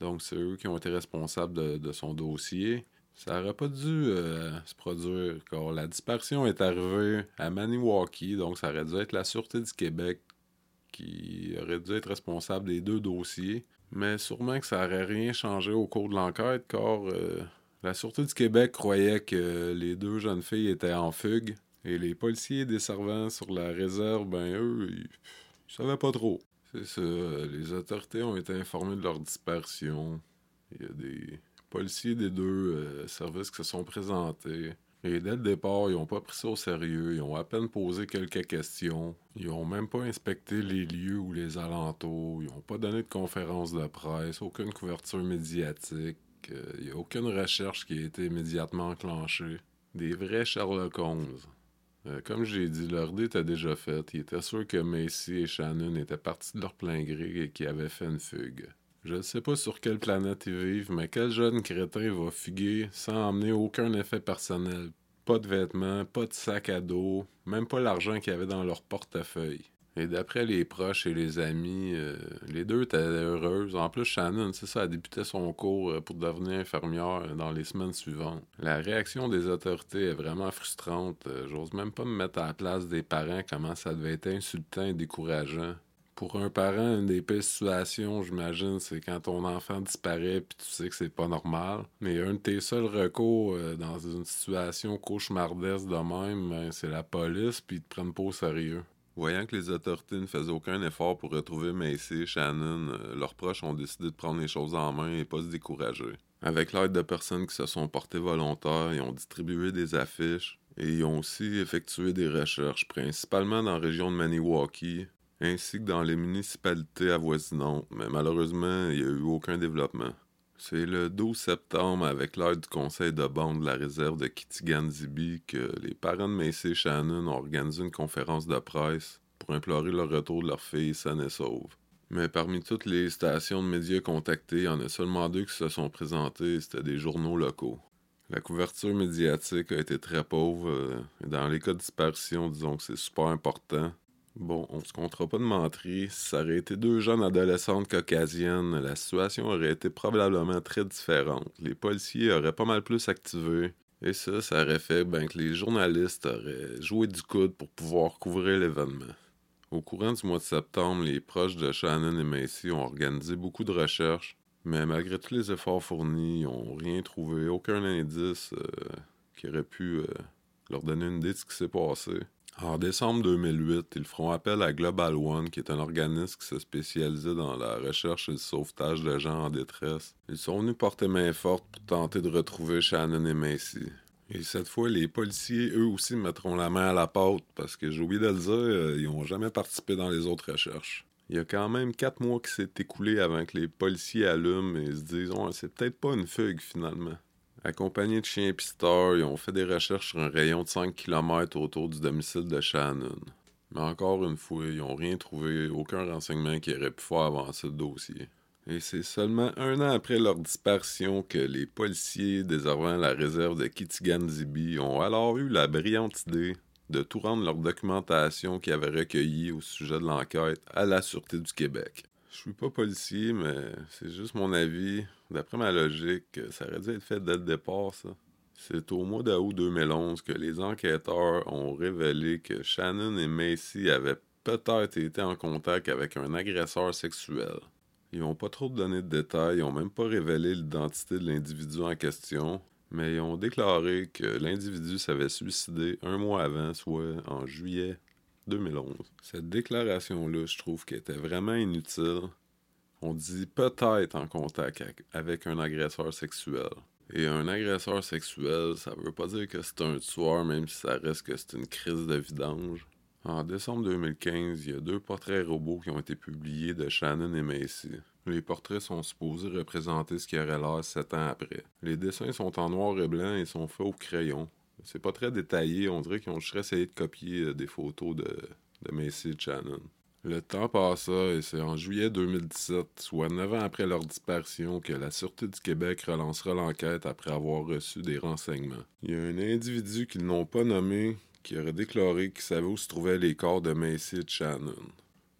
Donc, 0.00 0.22
c'est 0.22 0.36
eux 0.36 0.56
qui 0.56 0.68
ont 0.68 0.76
été 0.76 0.90
responsables 0.90 1.78
de 1.78 1.92
son 1.92 2.14
dossier. 2.14 2.86
Ça 3.16 3.40
n'aurait 3.40 3.54
pas 3.54 3.68
dû 3.68 3.86
euh, 3.86 4.60
se 4.66 4.74
produire, 4.74 5.42
car 5.50 5.72
la 5.72 5.86
disparition 5.86 6.46
est 6.46 6.60
arrivée 6.60 7.22
à 7.38 7.48
Maniwaki, 7.48 8.36
donc 8.36 8.58
ça 8.58 8.68
aurait 8.68 8.84
dû 8.84 8.96
être 8.96 9.12
la 9.12 9.24
Sûreté 9.24 9.60
du 9.62 9.72
Québec 9.72 10.20
qui 10.92 11.54
aurait 11.60 11.80
dû 11.80 11.94
être 11.94 12.10
responsable 12.10 12.68
des 12.68 12.82
deux 12.82 13.00
dossiers. 13.00 13.64
Mais 13.92 14.18
sûrement 14.18 14.58
que 14.58 14.66
ça 14.66 14.86
n'aurait 14.86 15.04
rien 15.04 15.32
changé 15.32 15.72
au 15.72 15.86
cours 15.86 16.08
de 16.08 16.14
l'enquête, 16.14 16.66
car 16.68 17.08
euh, 17.08 17.42
la 17.82 17.94
Sûreté 17.94 18.24
du 18.24 18.34
Québec 18.34 18.72
croyait 18.72 19.20
que 19.20 19.72
les 19.72 19.96
deux 19.96 20.18
jeunes 20.18 20.42
filles 20.42 20.70
étaient 20.70 20.92
en 20.92 21.12
fugue. 21.12 21.54
Et 21.84 21.98
les 21.98 22.14
policiers 22.14 22.64
desservant 22.66 23.30
sur 23.30 23.52
la 23.52 23.68
réserve, 23.68 24.26
ben 24.26 24.54
eux, 24.56 24.88
ils, 24.90 25.08
ils 25.68 25.74
savaient 25.74 25.96
pas 25.96 26.10
trop. 26.10 26.40
C'est 26.72 26.84
ça, 26.84 27.00
les 27.00 27.72
autorités 27.72 28.22
ont 28.22 28.36
été 28.36 28.52
informées 28.52 28.96
de 28.96 29.02
leur 29.02 29.20
disparition. 29.20 30.20
Il 30.72 30.82
y 30.82 30.84
a 30.84 30.92
des 30.92 31.40
policiers 31.70 32.14
des 32.14 32.30
deux 32.30 32.42
euh, 32.44 33.06
services 33.06 33.50
qui 33.50 33.58
se 33.58 33.62
sont 33.64 33.84
présentés. 33.84 34.72
Et 35.06 35.20
dès 35.20 35.30
le 35.30 35.36
départ, 35.36 35.88
ils 35.88 35.92
n'ont 35.92 36.06
pas 36.06 36.20
pris 36.20 36.36
ça 36.36 36.48
au 36.48 36.56
sérieux. 36.56 37.14
Ils 37.14 37.22
ont 37.22 37.36
à 37.36 37.44
peine 37.44 37.68
posé 37.68 38.06
quelques 38.06 38.46
questions. 38.46 39.14
Ils 39.36 39.46
n'ont 39.46 39.64
même 39.64 39.88
pas 39.88 40.02
inspecté 40.02 40.62
les 40.62 40.84
lieux 40.84 41.18
ou 41.18 41.32
les 41.32 41.58
alentours. 41.58 42.42
Ils 42.42 42.48
n'ont 42.48 42.60
pas 42.60 42.76
donné 42.76 43.02
de 43.02 43.08
conférence 43.08 43.72
de 43.72 43.86
presse, 43.86 44.42
aucune 44.42 44.72
couverture 44.72 45.22
médiatique. 45.22 46.18
Euh, 46.50 46.72
Il 46.78 46.86
n'y 46.86 46.90
a 46.90 46.96
aucune 46.96 47.26
recherche 47.26 47.86
qui 47.86 47.98
a 47.98 48.06
été 48.06 48.26
immédiatement 48.26 48.88
enclenchée. 48.88 49.58
Des 49.94 50.12
vrais 50.14 50.44
Sherlock 50.44 50.98
Holmes. 50.98 51.38
Euh, 52.06 52.20
comme 52.24 52.44
j'ai 52.44 52.68
dit, 52.68 52.88
leur 52.88 53.12
dé 53.12 53.24
était 53.24 53.44
déjà 53.44 53.76
faite. 53.76 54.10
Ils 54.14 54.20
étaient 54.20 54.42
sûrs 54.42 54.66
que 54.66 54.76
Macy 54.76 55.38
et 55.38 55.46
Shannon 55.46 55.94
étaient 55.96 56.16
partis 56.16 56.52
de 56.56 56.60
leur 56.60 56.74
plein 56.74 57.02
gré 57.02 57.42
et 57.42 57.50
qu'ils 57.50 57.68
avaient 57.68 57.88
fait 57.88 58.06
une 58.06 58.20
fugue. 58.20 58.66
Je 59.06 59.14
ne 59.14 59.22
sais 59.22 59.40
pas 59.40 59.54
sur 59.54 59.78
quelle 59.78 60.00
planète 60.00 60.46
ils 60.46 60.56
vivent, 60.56 60.90
mais 60.90 61.06
quel 61.06 61.30
jeune 61.30 61.62
crétin 61.62 62.12
va 62.12 62.32
fuguer 62.32 62.88
sans 62.90 63.28
emmener 63.28 63.52
aucun 63.52 63.92
effet 63.92 64.18
personnel? 64.18 64.90
Pas 65.24 65.38
de 65.38 65.46
vêtements, 65.46 66.04
pas 66.04 66.26
de 66.26 66.32
sac 66.32 66.68
à 66.70 66.80
dos, 66.80 67.24
même 67.46 67.68
pas 67.68 67.78
l'argent 67.78 68.18
qu'il 68.18 68.32
y 68.32 68.36
avait 68.36 68.46
dans 68.46 68.64
leur 68.64 68.82
portefeuille. 68.82 69.70
Et 69.94 70.08
d'après 70.08 70.44
les 70.44 70.64
proches 70.64 71.06
et 71.06 71.14
les 71.14 71.38
amis, 71.38 71.92
euh, 71.94 72.16
les 72.48 72.64
deux 72.64 72.82
étaient 72.82 72.96
heureuses. 72.96 73.76
En 73.76 73.88
plus, 73.88 74.04
Shannon, 74.04 74.52
c'est 74.52 74.66
ça, 74.66 74.82
elle 74.82 74.90
débutait 74.90 75.22
son 75.22 75.52
cours 75.52 75.92
euh, 75.92 76.00
pour 76.00 76.16
devenir 76.16 76.58
infirmière 76.58 77.34
dans 77.36 77.52
les 77.52 77.64
semaines 77.64 77.92
suivantes. 77.92 78.42
La 78.58 78.78
réaction 78.78 79.28
des 79.28 79.46
autorités 79.46 80.06
est 80.06 80.14
vraiment 80.14 80.50
frustrante. 80.50 81.24
Euh, 81.28 81.46
J'ose 81.48 81.72
même 81.74 81.92
pas 81.92 82.04
me 82.04 82.10
mettre 82.10 82.40
à 82.40 82.48
la 82.48 82.54
place 82.54 82.88
des 82.88 83.04
parents 83.04 83.42
comment 83.48 83.76
ça 83.76 83.94
devait 83.94 84.14
être 84.14 84.26
insultant 84.26 84.84
et 84.84 84.94
décourageant. 84.94 85.76
Pour 86.16 86.36
un 86.36 86.48
parent, 86.48 86.98
une 86.98 87.04
des 87.04 87.20
pires 87.20 87.44
situations, 87.44 88.22
j'imagine, 88.22 88.80
c'est 88.80 89.02
quand 89.02 89.20
ton 89.20 89.44
enfant 89.44 89.82
disparaît 89.82 90.40
puis 90.40 90.56
tu 90.56 90.64
sais 90.64 90.88
que 90.88 90.94
c'est 90.94 91.14
pas 91.14 91.28
normal. 91.28 91.84
Mais 92.00 92.18
un 92.22 92.32
de 92.32 92.38
tes 92.38 92.60
seuls 92.62 92.86
recours 92.86 93.54
euh, 93.54 93.76
dans 93.76 93.98
une 93.98 94.24
situation 94.24 94.96
cauchemardesque 94.96 95.86
de 95.86 95.96
même, 95.96 96.48
ben, 96.48 96.72
c'est 96.72 96.88
la 96.88 97.02
police 97.02 97.60
puis 97.60 97.76
ils 97.76 97.82
te 97.82 97.94
prennent 97.94 98.14
pas 98.14 98.22
au 98.22 98.32
sérieux. 98.32 98.82
Voyant 99.14 99.44
que 99.44 99.56
les 99.56 99.68
autorités 99.68 100.16
ne 100.16 100.24
faisaient 100.24 100.50
aucun 100.50 100.80
effort 100.80 101.18
pour 101.18 101.32
retrouver 101.32 101.74
Macy 101.74 102.26
Shannon, 102.26 102.94
euh, 102.94 103.14
leurs 103.14 103.34
proches 103.34 103.62
ont 103.62 103.74
décidé 103.74 104.04
de 104.06 104.16
prendre 104.16 104.40
les 104.40 104.48
choses 104.48 104.74
en 104.74 104.94
main 104.94 105.12
et 105.18 105.26
pas 105.26 105.42
se 105.42 105.48
décourager. 105.48 106.14
Avec 106.40 106.72
l'aide 106.72 106.92
de 106.92 107.02
personnes 107.02 107.46
qui 107.46 107.54
se 107.54 107.66
sont 107.66 107.88
portées 107.88 108.18
volontaires, 108.18 108.94
ils 108.94 109.02
ont 109.02 109.12
distribué 109.12 109.70
des 109.70 109.94
affiches 109.94 110.58
et 110.78 110.88
ils 110.88 111.04
ont 111.04 111.18
aussi 111.18 111.58
effectué 111.58 112.14
des 112.14 112.28
recherches, 112.28 112.88
principalement 112.88 113.62
dans 113.62 113.72
la 113.72 113.78
région 113.78 114.10
de 114.10 114.16
Maniwaki, 114.16 115.06
ainsi 115.40 115.78
que 115.78 115.84
dans 115.84 116.02
les 116.02 116.16
municipalités 116.16 117.10
avoisinantes, 117.10 117.86
mais 117.90 118.08
malheureusement, 118.08 118.88
il 118.90 118.96
n'y 118.96 119.04
a 119.04 119.12
eu 119.12 119.22
aucun 119.22 119.58
développement. 119.58 120.14
C'est 120.58 120.86
le 120.86 121.10
12 121.10 121.36
septembre, 121.36 122.06
avec 122.06 122.36
l'aide 122.36 122.60
du 122.60 122.68
conseil 122.68 123.12
de 123.12 123.26
bande 123.26 123.60
de 123.60 123.66
la 123.66 123.74
réserve 123.74 124.16
de 124.16 124.26
Kitigan-Zibi, 124.26 125.42
que 125.46 125.70
les 125.82 125.94
parents 125.94 126.28
de 126.28 126.34
Macy 126.34 126.74
Shannon 126.74 127.28
ont 127.28 127.36
organisé 127.36 127.82
une 127.82 127.90
conférence 127.90 128.46
de 128.46 128.58
presse 128.58 129.20
pour 129.38 129.54
implorer 129.54 129.90
le 129.90 130.04
retour 130.04 130.42
de 130.42 130.48
leur 130.48 130.60
fille 130.60 130.94
saine 130.94 131.20
et 131.20 131.28
sauve. 131.28 131.76
Mais 132.08 132.28
parmi 132.28 132.62
toutes 132.62 132.86
les 132.86 133.10
stations 133.10 133.62
de 133.62 133.68
médias 133.68 134.00
contactées, 134.00 134.58
il 134.58 134.62
y 134.62 134.68
en 134.68 134.80
a 134.80 134.88
seulement 134.88 135.28
deux 135.28 135.44
qui 135.44 135.54
se 135.54 135.68
sont 135.68 135.90
présentées, 135.90 136.60
c'était 136.60 136.82
des 136.82 136.98
journaux 136.98 137.36
locaux. 137.36 137.78
La 138.30 138.40
couverture 138.40 138.94
médiatique 138.94 139.72
a 139.72 139.78
été 139.78 139.98
très 139.98 140.24
pauvre, 140.24 140.68
euh, 140.68 141.00
et 141.24 141.28
dans 141.28 141.48
les 141.48 141.60
cas 141.60 141.74
de 141.74 141.78
disparition, 141.78 142.48
disons 142.48 142.76
que 142.76 142.82
c'est 142.82 142.96
super 142.96 143.26
important. 143.26 143.92
Bon, 144.38 144.66
on 144.68 144.84
se 144.84 144.92
comptera 144.92 145.26
pas 145.26 145.38
de 145.38 145.44
mentir, 145.44 146.12
si 146.12 146.28
ça 146.28 146.42
aurait 146.42 146.58
été 146.58 146.76
deux 146.76 147.00
jeunes 147.00 147.22
adolescentes 147.22 147.88
caucasiennes, 147.88 148.78
la 148.80 148.94
situation 148.94 149.46
aurait 149.46 149.72
été 149.72 149.88
probablement 149.88 150.60
très 150.60 150.84
différente. 150.84 151.48
Les 151.58 151.74
policiers 151.74 152.30
auraient 152.32 152.52
pas 152.52 152.66
mal 152.66 152.82
plus 152.82 153.08
activé, 153.08 153.72
et 154.02 154.12
ça, 154.12 154.42
ça 154.42 154.62
aurait 154.62 154.78
fait 154.78 155.04
ben, 155.04 155.26
que 155.26 155.38
les 155.38 155.54
journalistes 155.54 156.26
auraient 156.26 156.80
joué 156.82 157.06
du 157.06 157.22
coude 157.22 157.54
pour 157.54 157.70
pouvoir 157.70 158.18
couvrir 158.18 158.58
l'événement. 158.58 159.14
Au 159.70 159.80
courant 159.80 160.12
du 160.12 160.26
mois 160.26 160.38
de 160.38 160.42
septembre, 160.42 161.04
les 161.04 161.20
proches 161.20 161.56
de 161.56 161.72
Shannon 161.72 162.20
et 162.20 162.24
Macy 162.24 162.70
ont 162.70 162.84
organisé 162.84 163.36
beaucoup 163.36 163.64
de 163.64 163.72
recherches, 163.72 164.36
mais 164.66 164.84
malgré 164.84 165.18
tous 165.18 165.32
les 165.34 165.50
efforts 165.50 165.82
fournis, 165.82 166.40
ils 166.40 166.44
n'ont 166.44 166.74
rien 166.74 167.00
trouvé, 167.00 167.48
aucun 167.48 167.82
indice 167.82 168.52
euh, 168.52 168.96
qui 169.34 169.48
aurait 169.48 169.62
pu 169.62 170.00
euh, 170.00 170.06
leur 170.68 170.82
donner 170.82 171.06
une 171.06 171.16
idée 171.16 171.32
de 171.32 171.38
ce 171.38 171.46
qui 171.46 171.56
s'est 171.56 171.68
passé. 171.68 172.12
En 172.62 172.78
décembre 172.78 173.22
2008, 173.22 173.92
ils 173.96 174.06
feront 174.06 174.30
appel 174.30 174.62
à 174.62 174.72
Global 174.72 175.14
One, 175.14 175.50
qui 175.50 175.60
est 175.60 175.70
un 175.70 175.78
organisme 175.78 176.36
qui 176.40 176.46
se 176.46 176.58
spécialisait 176.58 177.34
dans 177.34 177.54
la 177.54 177.76
recherche 177.76 178.30
et 178.30 178.32
le 178.32 178.38
sauvetage 178.38 179.02
de 179.02 179.18
gens 179.18 179.44
en 179.44 179.50
détresse. 179.50 180.14
Ils 180.30 180.38
sont 180.38 180.60
venus 180.60 180.74
porter 180.78 181.06
main 181.06 181.34
forte 181.34 181.66
pour 181.70 181.82
tenter 181.82 182.22
de 182.22 182.30
retrouver 182.30 182.80
Shannon 182.80 183.26
et 183.26 183.34
Macy. 183.34 183.92
Et 184.30 184.42
cette 184.42 184.68
fois, 184.68 184.88
les 184.88 185.06
policiers, 185.06 185.68
eux 185.68 185.84
aussi, 185.84 186.16
mettront 186.16 186.56
la 186.56 186.70
main 186.70 186.88
à 186.88 186.92
la 186.94 187.06
pâte, 187.06 187.44
parce 187.54 187.76
que 187.76 187.90
j'ai 187.90 188.02
oublié 188.02 188.22
de 188.22 188.28
le 188.28 188.38
dire, 188.38 188.52
euh, 188.52 188.96
ils 188.98 189.04
n'ont 189.04 189.24
jamais 189.24 189.50
participé 189.50 189.94
dans 189.94 190.08
les 190.08 190.26
autres 190.26 190.50
recherches. 190.52 191.06
Il 191.28 191.36
y 191.36 191.38
a 191.38 191.44
quand 191.44 191.68
même 191.68 191.94
quatre 191.94 192.20
mois 192.20 192.40
qui 192.40 192.52
s'est 192.52 192.70
écoulé 192.78 193.20
avant 193.20 193.44
que 193.44 193.58
les 193.58 193.68
policiers 193.68 194.26
allument 194.26 194.78
et 194.78 194.92
se 194.92 195.02
disent 195.02 195.30
Ouais, 195.30 195.50
c'est 195.52 195.74
peut-être 195.74 196.00
pas 196.00 196.14
une 196.14 196.26
fugue 196.26 196.60
finalement. 196.60 197.18
Accompagnés 197.66 198.20
de 198.20 198.24
chiens 198.24 198.52
pisteurs, 198.52 199.16
ils 199.16 199.24
ont 199.24 199.36
fait 199.36 199.50
des 199.50 199.64
recherches 199.64 200.10
sur 200.10 200.20
un 200.20 200.28
rayon 200.28 200.62
de 200.62 200.68
5 200.68 200.94
km 200.94 201.56
autour 201.56 201.88
du 201.88 201.98
domicile 201.98 202.46
de 202.46 202.60
Shannon. 202.60 203.18
Mais 203.72 203.80
encore 203.80 204.24
une 204.24 204.36
fois, 204.36 204.66
ils 204.66 204.76
n'ont 204.76 204.94
rien 204.94 205.16
trouvé, 205.16 205.66
aucun 205.66 206.04
renseignement 206.04 206.60
qui 206.60 206.72
aurait 206.72 206.92
pu 206.92 207.02
faire 207.02 207.22
avancer 207.22 207.66
le 207.66 207.72
dossier. 207.72 208.28
Et 208.68 208.78
c'est 208.78 209.02
seulement 209.02 209.50
un 209.56 209.80
an 209.80 209.90
après 209.90 210.20
leur 210.20 210.36
disparition 210.36 211.24
que 211.24 211.38
les 211.38 211.66
policiers 211.66 212.44
déservant 212.44 212.96
la 212.96 213.14
réserve 213.14 213.58
de 213.58 213.66
Kitigan-Zibi 213.66 214.78
ont 214.78 215.00
alors 215.00 215.36
eu 215.36 215.48
la 215.48 215.66
brillante 215.66 216.22
idée 216.28 216.52
de 216.88 217.02
tout 217.02 217.18
rendre 217.18 217.42
leur 217.42 217.56
documentation 217.56 218.60
qu'ils 218.60 218.74
avaient 218.74 218.96
recueillie 218.96 219.50
au 219.50 219.60
sujet 219.60 219.98
de 219.98 220.06
l'enquête 220.06 220.60
à 220.72 220.86
la 220.86 221.02
Sûreté 221.02 221.40
du 221.40 221.52
Québec. 221.52 222.04
Je 222.30 222.36
suis 222.36 222.52
pas 222.52 222.70
policier, 222.70 223.32
mais 223.32 223.72
c'est 223.90 224.10
juste 224.10 224.36
mon 224.36 224.52
avis. 224.52 225.04
D'après 225.30 225.56
ma 225.56 225.72
logique, 225.72 226.40
ça 226.50 226.66
aurait 226.66 226.80
dû 226.80 226.90
être 226.90 227.02
fait 227.02 227.20
dès 227.20 227.32
le 227.32 227.44
départ, 227.44 227.94
ça. 227.94 228.10
C'est 228.58 228.90
au 228.92 229.04
mois 229.04 229.22
d'août 229.22 229.54
2011 229.54 230.22
que 230.22 230.32
les 230.32 230.60
enquêteurs 230.60 231.52
ont 231.52 231.74
révélé 231.74 232.40
que 232.40 232.62
Shannon 232.62 233.18
et 233.18 233.26
Macy 233.26 233.90
avaient 233.90 234.16
peut-être 234.44 234.96
été 234.96 235.20
en 235.20 235.36
contact 235.36 235.88
avec 235.88 236.16
un 236.16 236.32
agresseur 236.32 236.94
sexuel. 236.94 237.58
Ils 238.12 238.20
n'ont 238.20 238.34
pas 238.34 238.48
trop 238.48 238.68
donné 238.68 239.02
de 239.02 239.08
détails, 239.08 239.58
ils 239.58 239.60
n'ont 239.60 239.72
même 239.72 239.90
pas 239.90 240.06
révélé 240.06 240.54
l'identité 240.54 241.18
de 241.18 241.26
l'individu 241.26 241.82
en 241.82 241.94
question, 241.96 242.62
mais 242.90 243.14
ils 243.14 243.20
ont 243.20 243.36
déclaré 243.36 244.08
que 244.12 244.24
l'individu 244.24 244.98
s'avait 244.98 245.28
suicidé 245.28 245.98
un 246.02 246.16
mois 246.16 246.44
avant, 246.44 246.72
soit 246.72 247.16
en 247.26 247.44
juillet 247.46 247.98
2011. 248.46 248.94
Cette 249.22 249.48
déclaration-là, 249.48 250.46
je 250.46 250.58
trouve 250.58 250.84
qu'elle 250.84 250.98
était 250.98 251.12
vraiment 251.12 251.54
inutile. 251.54 252.22
On 253.06 253.14
dit 253.14 253.46
peut-être 253.46 254.16
en 254.16 254.26
contact 254.26 254.82
avec- 255.12 255.46
un 255.46 255.60
agresseur 255.60 256.12
sexuel. 256.12 256.68
Et 257.12 257.24
un 257.28 257.46
agresseur 257.46 258.02
sexuel, 258.02 258.76
ça 258.76 258.92
veut 258.96 259.12
pas 259.12 259.28
dire 259.28 259.46
que 259.46 259.62
c'est 259.62 259.80
un 259.80 259.98
tueur, 259.98 260.44
même 260.44 260.66
si 260.66 260.74
ça 260.80 260.98
reste 260.98 261.22
que 261.22 261.36
c'est 261.36 261.52
une 261.52 261.68
crise 261.68 262.04
de 262.08 262.16
vidange. 262.16 262.84
En 263.22 263.44
décembre 263.44 263.84
2015, 263.84 264.66
il 264.66 264.72
y 264.72 264.76
a 264.76 264.80
deux 264.80 264.98
portraits 264.98 265.46
robots 265.46 265.78
qui 265.78 265.90
ont 265.90 266.00
été 266.00 266.16
publiés 266.16 266.74
de 266.74 266.88
Shannon 266.88 267.32
et 267.34 267.42
Macy. 267.42 267.92
Les 268.26 268.42
portraits 268.42 268.80
sont 268.80 269.04
supposés 269.04 269.50
représenter 269.50 270.18
ce 270.18 270.26
qui 270.26 270.36
aurait 270.36 270.58
l'air 270.58 270.82
sept 270.82 271.14
ans 271.14 271.28
après. 271.28 271.62
Les 271.82 271.96
dessins 271.96 272.32
sont 272.32 272.58
en 272.58 272.68
noir 272.70 272.98
et 272.98 273.06
blanc 273.06 273.36
et 273.36 273.44
sont 273.44 273.68
faits 273.68 273.86
au 273.86 273.92
crayon. 273.92 274.48
C'est 274.82 274.98
pas 275.00 275.12
très 275.12 275.30
détaillé, 275.30 275.88
on 275.88 276.00
dirait 276.00 276.18
qu'ils 276.18 276.32
ont 276.32 276.40
juste 276.40 276.56
essayé 276.56 276.86
de 276.86 276.94
copier 276.94 277.42
euh, 277.42 277.54
des 277.54 277.68
photos 277.68 278.16
de, 278.16 278.24
de 278.82 278.92
Macy 278.92 279.30
et 279.30 279.38
Shannon. 279.38 279.80
Le 280.24 280.40
temps 280.40 280.68
passa 280.68 281.34
et 281.34 281.42
c'est 281.42 281.60
en 281.60 281.76
juillet 281.76 282.10
2017, 282.10 282.86
soit 282.98 283.28
neuf 283.28 283.52
ans 283.52 283.60
après 283.60 283.86
leur 283.86 284.00
disparition, 284.00 284.80
que 284.80 284.92
la 284.92 285.10
Sûreté 285.10 285.46
du 285.46 285.60
Québec 285.60 286.02
relancera 286.02 286.52
l'enquête 286.52 287.06
après 287.06 287.30
avoir 287.30 287.64
reçu 287.64 288.02
des 288.02 288.18
renseignements. 288.18 288.84
Il 289.02 289.10
y 289.12 289.14
a 289.14 289.20
un 289.20 289.38
individu 289.38 290.06
qu'ils 290.06 290.26
n'ont 290.26 290.46
pas 290.46 290.64
nommé 290.64 291.16
qui 291.44 291.56
aurait 291.56 291.72
déclaré 291.72 292.32
qu'il 292.32 292.42
savait 292.42 292.66
où 292.66 292.76
se 292.76 292.88
trouvaient 292.88 293.18
les 293.18 293.36
corps 293.36 293.60
de 293.60 293.72
Macy 293.72 294.16
et 294.16 294.26
Shannon. 294.26 294.74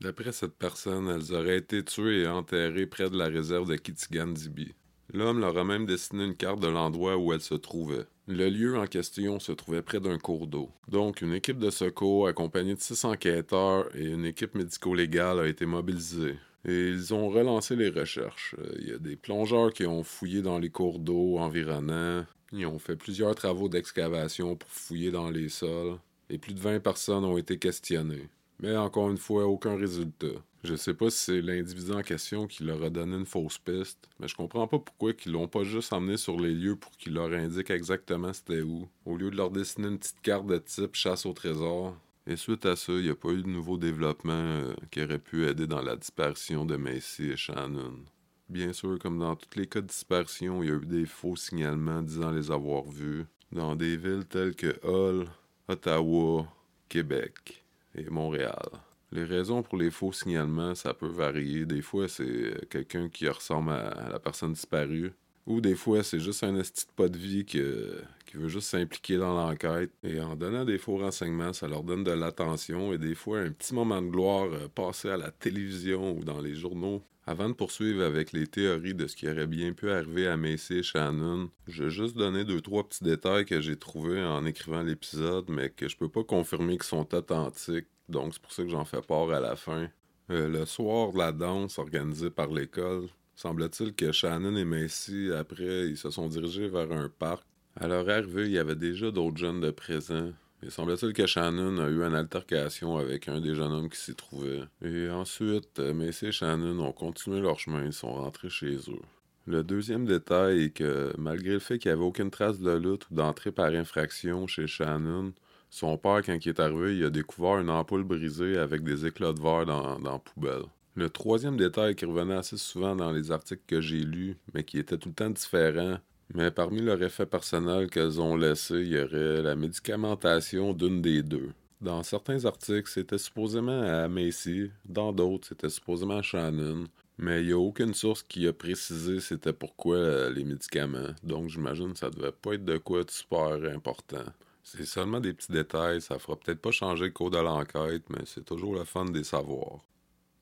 D'après 0.01 0.31
cette 0.31 0.55
personne, 0.55 1.09
elles 1.09 1.35
auraient 1.35 1.59
été 1.59 1.83
tuées 1.83 2.23
et 2.23 2.29
enterrées 2.29 2.87
près 2.87 3.11
de 3.11 3.19
la 3.19 3.27
réserve 3.27 3.69
de 3.69 3.75
Kitigan-Zibi. 3.75 4.73
L'homme 5.13 5.41
leur 5.41 5.59
a 5.59 5.65
même 5.65 5.87
dessiné 5.87 6.25
une 6.25 6.37
carte 6.37 6.61
de 6.61 6.69
l'endroit 6.69 7.17
où 7.17 7.33
elles 7.33 7.41
se 7.41 7.55
trouvaient. 7.55 8.07
Le 8.29 8.49
lieu 8.49 8.77
en 8.77 8.87
question 8.87 9.39
se 9.39 9.53
trouvait 9.53 9.83
près 9.83 10.01
d'un 10.01 10.19
cours 10.19 10.49
d'eau. 10.49 10.69
Donc, 10.89 11.23
une 11.23 11.33
équipe 11.33 11.59
de 11.59 11.71
secours 11.71 12.27
accompagnée 12.27 12.75
de 12.75 12.81
six 12.81 13.05
enquêteurs 13.05 13.89
et 13.95 14.05
une 14.05 14.25
équipe 14.25 14.57
médico-légale 14.57 15.39
a 15.39 15.47
été 15.47 15.65
mobilisée. 15.65 16.35
Et 16.67 16.89
ils 16.89 17.15
ont 17.15 17.29
relancé 17.29 17.77
les 17.77 17.89
recherches. 17.89 18.57
Euh, 18.59 18.75
il 18.81 18.89
y 18.89 18.93
a 18.93 18.99
des 18.99 19.15
plongeurs 19.15 19.73
qui 19.73 19.87
ont 19.87 20.03
fouillé 20.03 20.43
dans 20.43 20.59
les 20.59 20.71
cours 20.71 20.99
d'eau 20.99 21.39
environnants. 21.39 22.27
Ils 22.53 22.67
ont 22.67 22.81
fait 22.81 22.97
plusieurs 22.97 23.37
travaux 23.37 23.69
d'excavation 23.69 24.57
pour 24.57 24.71
fouiller 24.71 25.13
dans 25.13 25.31
les 25.31 25.49
sols. 25.49 25.97
Et 26.29 26.39
plus 26.39 26.55
de 26.55 26.61
20 26.61 26.81
personnes 26.81 27.25
ont 27.25 27.39
été 27.39 27.59
questionnées. 27.59 28.29
Mais 28.61 28.77
encore 28.77 29.11
une 29.11 29.19
fois, 29.19 29.47
aucun 29.47 29.77
résultat. 29.77 30.27
Je 30.65 30.75
sais 30.75 30.95
pas 30.95 31.11
si 31.11 31.19
c'est 31.19 31.43
l'individu 31.43 31.93
en 31.93 32.03
question 32.03 32.47
qui 32.47 32.65
leur 32.65 32.83
a 32.83 32.91
donné 32.91 33.17
une 33.17 33.27
fausse 33.27 33.59
piste, 33.59 34.09
mais 34.19 34.27
je 34.27 34.35
comprends 34.35 34.67
pas 34.67 34.81
pourquoi 34.81 35.13
ils 35.25 35.31
l'ont 35.31 35.47
pas 35.47 35.63
juste 35.63 35.93
emmené 35.93 36.17
sur 36.17 36.41
les 36.41 36.53
lieux 36.53 36.75
pour 36.75 36.91
qu'ils 36.93 37.15
leur 37.15 37.33
indiquent 37.33 37.71
exactement 37.71 38.33
c'était 38.33 38.63
où, 38.63 38.89
au 39.05 39.17
lieu 39.17 39.31
de 39.31 39.37
leur 39.37 39.51
dessiner 39.51 39.89
une 39.89 39.99
petite 39.99 40.21
carte 40.23 40.47
de 40.47 40.59
type 40.59 40.97
chasse 40.97 41.25
au 41.25 41.33
trésor. 41.33 41.97
Et 42.27 42.35
suite 42.35 42.67
à 42.67 42.75
ça, 42.75 42.93
il 42.93 43.03
n'y 43.03 43.11
a 43.11 43.15
pas 43.15 43.29
eu 43.29 43.43
de 43.43 43.49
nouveau 43.49 43.77
développement 43.77 44.33
euh, 44.33 44.75
qui 44.91 45.05
aurait 45.05 45.21
pu 45.21 45.47
aider 45.47 45.69
dans 45.69 45.83
la 45.83 45.95
disparition 45.95 46.65
de 46.65 46.75
Macy 46.75 47.31
et 47.31 47.37
Shannon. 47.37 48.01
Bien 48.49 48.73
sûr, 48.73 48.99
comme 48.99 49.21
dans 49.21 49.37
tous 49.37 49.57
les 49.57 49.67
cas 49.67 49.81
de 49.81 49.87
disparition, 49.87 50.65
il 50.65 50.69
y 50.69 50.73
a 50.73 50.75
eu 50.75 50.87
des 50.87 51.07
faux 51.07 51.37
signalements 51.37 52.03
disant 52.03 52.33
les 52.33 52.51
avoir 52.51 52.83
vus 52.83 53.25
dans 53.53 53.77
des 53.77 53.97
villes 53.97 54.25
telles 54.29 54.57
que 54.57 54.81
Hull, 54.85 55.29
Ottawa, 55.69 56.49
Québec 56.89 57.66
et 57.97 58.09
Montréal. 58.11 58.69
Les 59.13 59.25
raisons 59.25 59.63
pour 59.63 59.79
les 59.79 59.91
faux 59.91 60.13
signalements, 60.13 60.75
ça 60.75 60.93
peut 60.93 61.07
varier. 61.07 61.65
Des 61.65 61.83
fois, 61.83 62.09
c'est 62.09 62.25
euh, 62.25 62.59
quelqu'un 62.69 63.09
qui 63.09 63.29
ressemble 63.29 63.71
à 63.71 64.09
la 64.11 64.19
personne 64.19 64.53
disparue. 64.53 65.13
Ou 65.47 65.61
des 65.61 65.77
fois, 65.77 66.03
c'est 66.03 66.19
juste 66.19 66.43
un 66.43 66.57
esti 66.57 66.87
de 66.87 66.93
pas 66.93 67.09
de 67.09 67.17
vie 67.17 67.45
qui 67.45 67.61
veut 67.61 68.49
juste 68.49 68.69
s'impliquer 68.69 69.17
dans 69.17 69.35
l'enquête. 69.35 69.93
Et 70.03 70.21
en 70.21 70.35
donnant 70.35 70.65
des 70.65 70.79
faux 70.79 70.99
renseignements, 70.99 71.53
ça 71.53 71.69
leur 71.69 71.85
donne 71.85 72.03
de 72.03 72.11
l'attention 72.11 72.93
et 72.93 72.99
des 72.99 73.15
fois 73.15 73.41
un 73.41 73.53
petit 73.53 73.73
moment 73.73 74.03
de 74.03 74.09
gloire 74.09 74.49
euh, 74.53 74.69
passé 74.69 75.09
à 75.09 75.17
la 75.17 75.31
télévision 75.31 76.17
ou 76.17 76.25
dans 76.25 76.41
les 76.41 76.55
journaux. 76.55 77.03
Avant 77.27 77.49
de 77.49 77.55
poursuivre 77.55 78.05
avec 78.05 78.33
les 78.33 78.47
théories 78.47 78.95
de 78.95 79.07
ce 79.07 79.17
qui 79.17 79.29
aurait 79.29 79.49
bien 79.49 79.73
pu 79.73 79.91
arriver 79.91 80.29
à 80.29 80.37
Macy 80.37 80.75
et 80.79 80.83
Shannon, 80.83 81.51
je 81.67 81.85
vais 81.85 81.91
juste 81.91 82.17
donner 82.17 82.45
deux 82.45 82.61
trois 82.61 82.89
petits 82.89 83.03
détails 83.03 83.45
que 83.45 83.61
j'ai 83.61 83.77
trouvés 83.77 84.23
en 84.23 84.47
écrivant 84.47 84.83
l'épisode, 84.83 85.47
mais 85.49 85.71
que 85.71 85.89
je 85.89 85.97
peux 85.97 86.09
pas 86.09 86.23
confirmer 86.23 86.77
qu'ils 86.77 86.85
sont 86.85 87.15
authentiques 87.15 87.89
donc 88.09 88.35
c'est 88.35 88.43
pour 88.43 88.53
ça 88.53 88.63
que 88.63 88.69
j'en 88.69 88.85
fais 88.85 89.03
part 89.03 89.31
à 89.31 89.41
la 89.41 89.57
fin. 89.57 89.89
Euh, 90.31 90.49
le 90.49 90.65
soir 90.65 91.13
de 91.13 91.19
la 91.19 91.33
danse 91.33 91.79
organisée 91.79 92.31
par 92.31 92.49
l'école, 92.49 93.09
semble-t-il 93.35 93.95
que 93.95 94.13
Shannon 94.13 94.57
et 94.57 94.65
Macy, 94.65 95.31
après, 95.37 95.89
ils 95.89 95.97
se 95.97 96.11
sont 96.11 96.29
dirigés 96.29 96.69
vers 96.69 96.91
un 96.93 97.09
parc. 97.09 97.45
À 97.79 97.87
leur 97.89 98.09
arrivée, 98.09 98.47
il 98.47 98.53
y 98.53 98.59
avait 98.59 98.77
déjà 98.77 99.11
d'autres 99.11 99.37
jeunes 99.37 99.61
de 99.61 99.71
présent. 99.71 100.33
Il 100.67 100.73
semble-t-il 100.73 101.13
que 101.13 101.27
Shannon 101.27 101.79
a 101.79 101.89
eu 101.89 102.03
une 102.03 102.17
altercation 102.17 102.97
avec 102.97 103.29
un 103.29 103.41
des 103.41 103.55
jeunes 103.55 103.73
hommes 103.73 103.89
qui 103.89 104.01
s'y 104.01 104.17
trouvait. 104.17 104.63
Et 104.83 105.09
ensuite, 105.09 105.79
Macy 105.79 106.27
et 106.27 106.33
Shannon 106.33 106.81
ont 106.81 106.91
continué 106.91 107.41
leur 107.41 107.57
chemin 107.61 107.87
et 107.87 107.93
sont 107.93 108.13
rentrés 108.13 108.51
chez 108.51 108.75
eux. 108.75 109.03
Le 109.47 109.63
deuxième 109.63 110.07
détail 110.07 110.65
est 110.65 110.71
que, 110.71 111.13
malgré 111.19 111.53
le 111.53 111.59
fait 111.61 111.79
qu'il 111.79 111.93
n'y 111.93 111.97
avait 111.97 112.03
aucune 112.03 112.33
trace 112.33 112.59
de 112.59 112.73
lutte 112.73 113.09
ou 113.09 113.15
d'entrée 113.15 113.53
par 113.53 113.67
infraction 113.67 114.49
chez 114.49 114.67
Shannon, 114.67 115.35
son 115.71 115.97
père, 115.99 116.21
quand 116.27 116.35
il 116.45 116.49
est 116.49 116.59
arrivé, 116.59 116.97
il 116.97 117.05
a 117.05 117.11
découvert 117.11 117.61
une 117.61 117.71
ampoule 117.71 118.03
brisée 118.03 118.59
avec 118.59 118.83
des 118.83 119.07
éclats 119.07 119.35
de 119.35 119.41
verre 119.41 119.67
dans, 119.67 120.01
dans 120.01 120.15
la 120.15 120.19
poubelle. 120.19 120.65
Le 120.97 121.09
troisième 121.11 121.57
détail 121.57 121.95
qui 121.95 122.07
revenait 122.07 122.35
assez 122.35 122.57
souvent 122.57 122.97
dans 122.97 123.13
les 123.13 123.31
articles 123.31 123.63
que 123.69 123.81
j'ai 123.81 124.01
lus, 124.01 124.37
mais 124.53 124.65
qui 124.65 124.81
était 124.81 124.99
tout 124.99 125.11
le 125.11 125.15
temps 125.15 125.31
différent, 125.31 125.99
mais 126.35 126.51
parmi 126.51 126.81
leurs 126.81 127.03
effets 127.03 127.27
personnels 127.27 127.89
qu'elles 127.89 128.21
ont 128.21 128.37
laissés, 128.37 128.81
il 128.81 128.89
y 128.89 129.01
aurait 129.01 129.43
la 129.43 129.57
médicamentation 129.57 130.73
d'une 130.73 131.01
des 131.01 131.23
deux. 131.23 131.51
Dans 131.81 132.03
certains 132.03 132.45
articles, 132.45 132.91
c'était 132.91 133.19
supposément 133.19 133.83
à 133.83 134.09
Macy, 134.09 134.71
dans 134.87 135.13
d'autres, 135.13 135.49
c'était 135.49 135.69
supposément 135.69 136.19
à 136.19 136.23
Shannon, 136.23 136.85
mais 137.19 137.43
il 137.43 137.47
n'y 137.47 137.53
a 137.53 137.59
aucune 137.59 137.95
source 137.95 138.23
qui 138.23 138.47
a 138.47 138.53
précisé 138.53 139.21
c'était 139.21 139.53
pourquoi 139.53 139.97
euh, 139.97 140.31
les 140.31 140.45
médicaments, 140.45 141.15
donc 141.23 141.49
j'imagine 141.49 141.93
que 141.93 141.99
ça 141.99 142.11
devait 142.11 142.33
pas 142.33 142.55
être 142.55 142.65
de 142.65 142.79
quoi 142.79 143.05
de 143.05 143.11
super 143.11 143.63
important. 143.75 144.25
C'est 144.63 144.85
seulement 144.85 145.21
des 145.21 145.33
petits 145.33 145.53
détails, 145.53 146.01
ça 146.01 146.19
fera 146.19 146.37
peut-être 146.37 146.61
pas 146.61 146.73
changer 146.73 147.05
le 147.05 147.11
cours 147.13 147.31
de 147.31 147.39
l'enquête, 147.39 148.03
mais 148.11 148.25
c'est 148.25 148.45
toujours 148.45 148.75
le 148.75 148.85
fun 148.85 149.05
des 149.05 149.23
savoirs. 149.23 149.81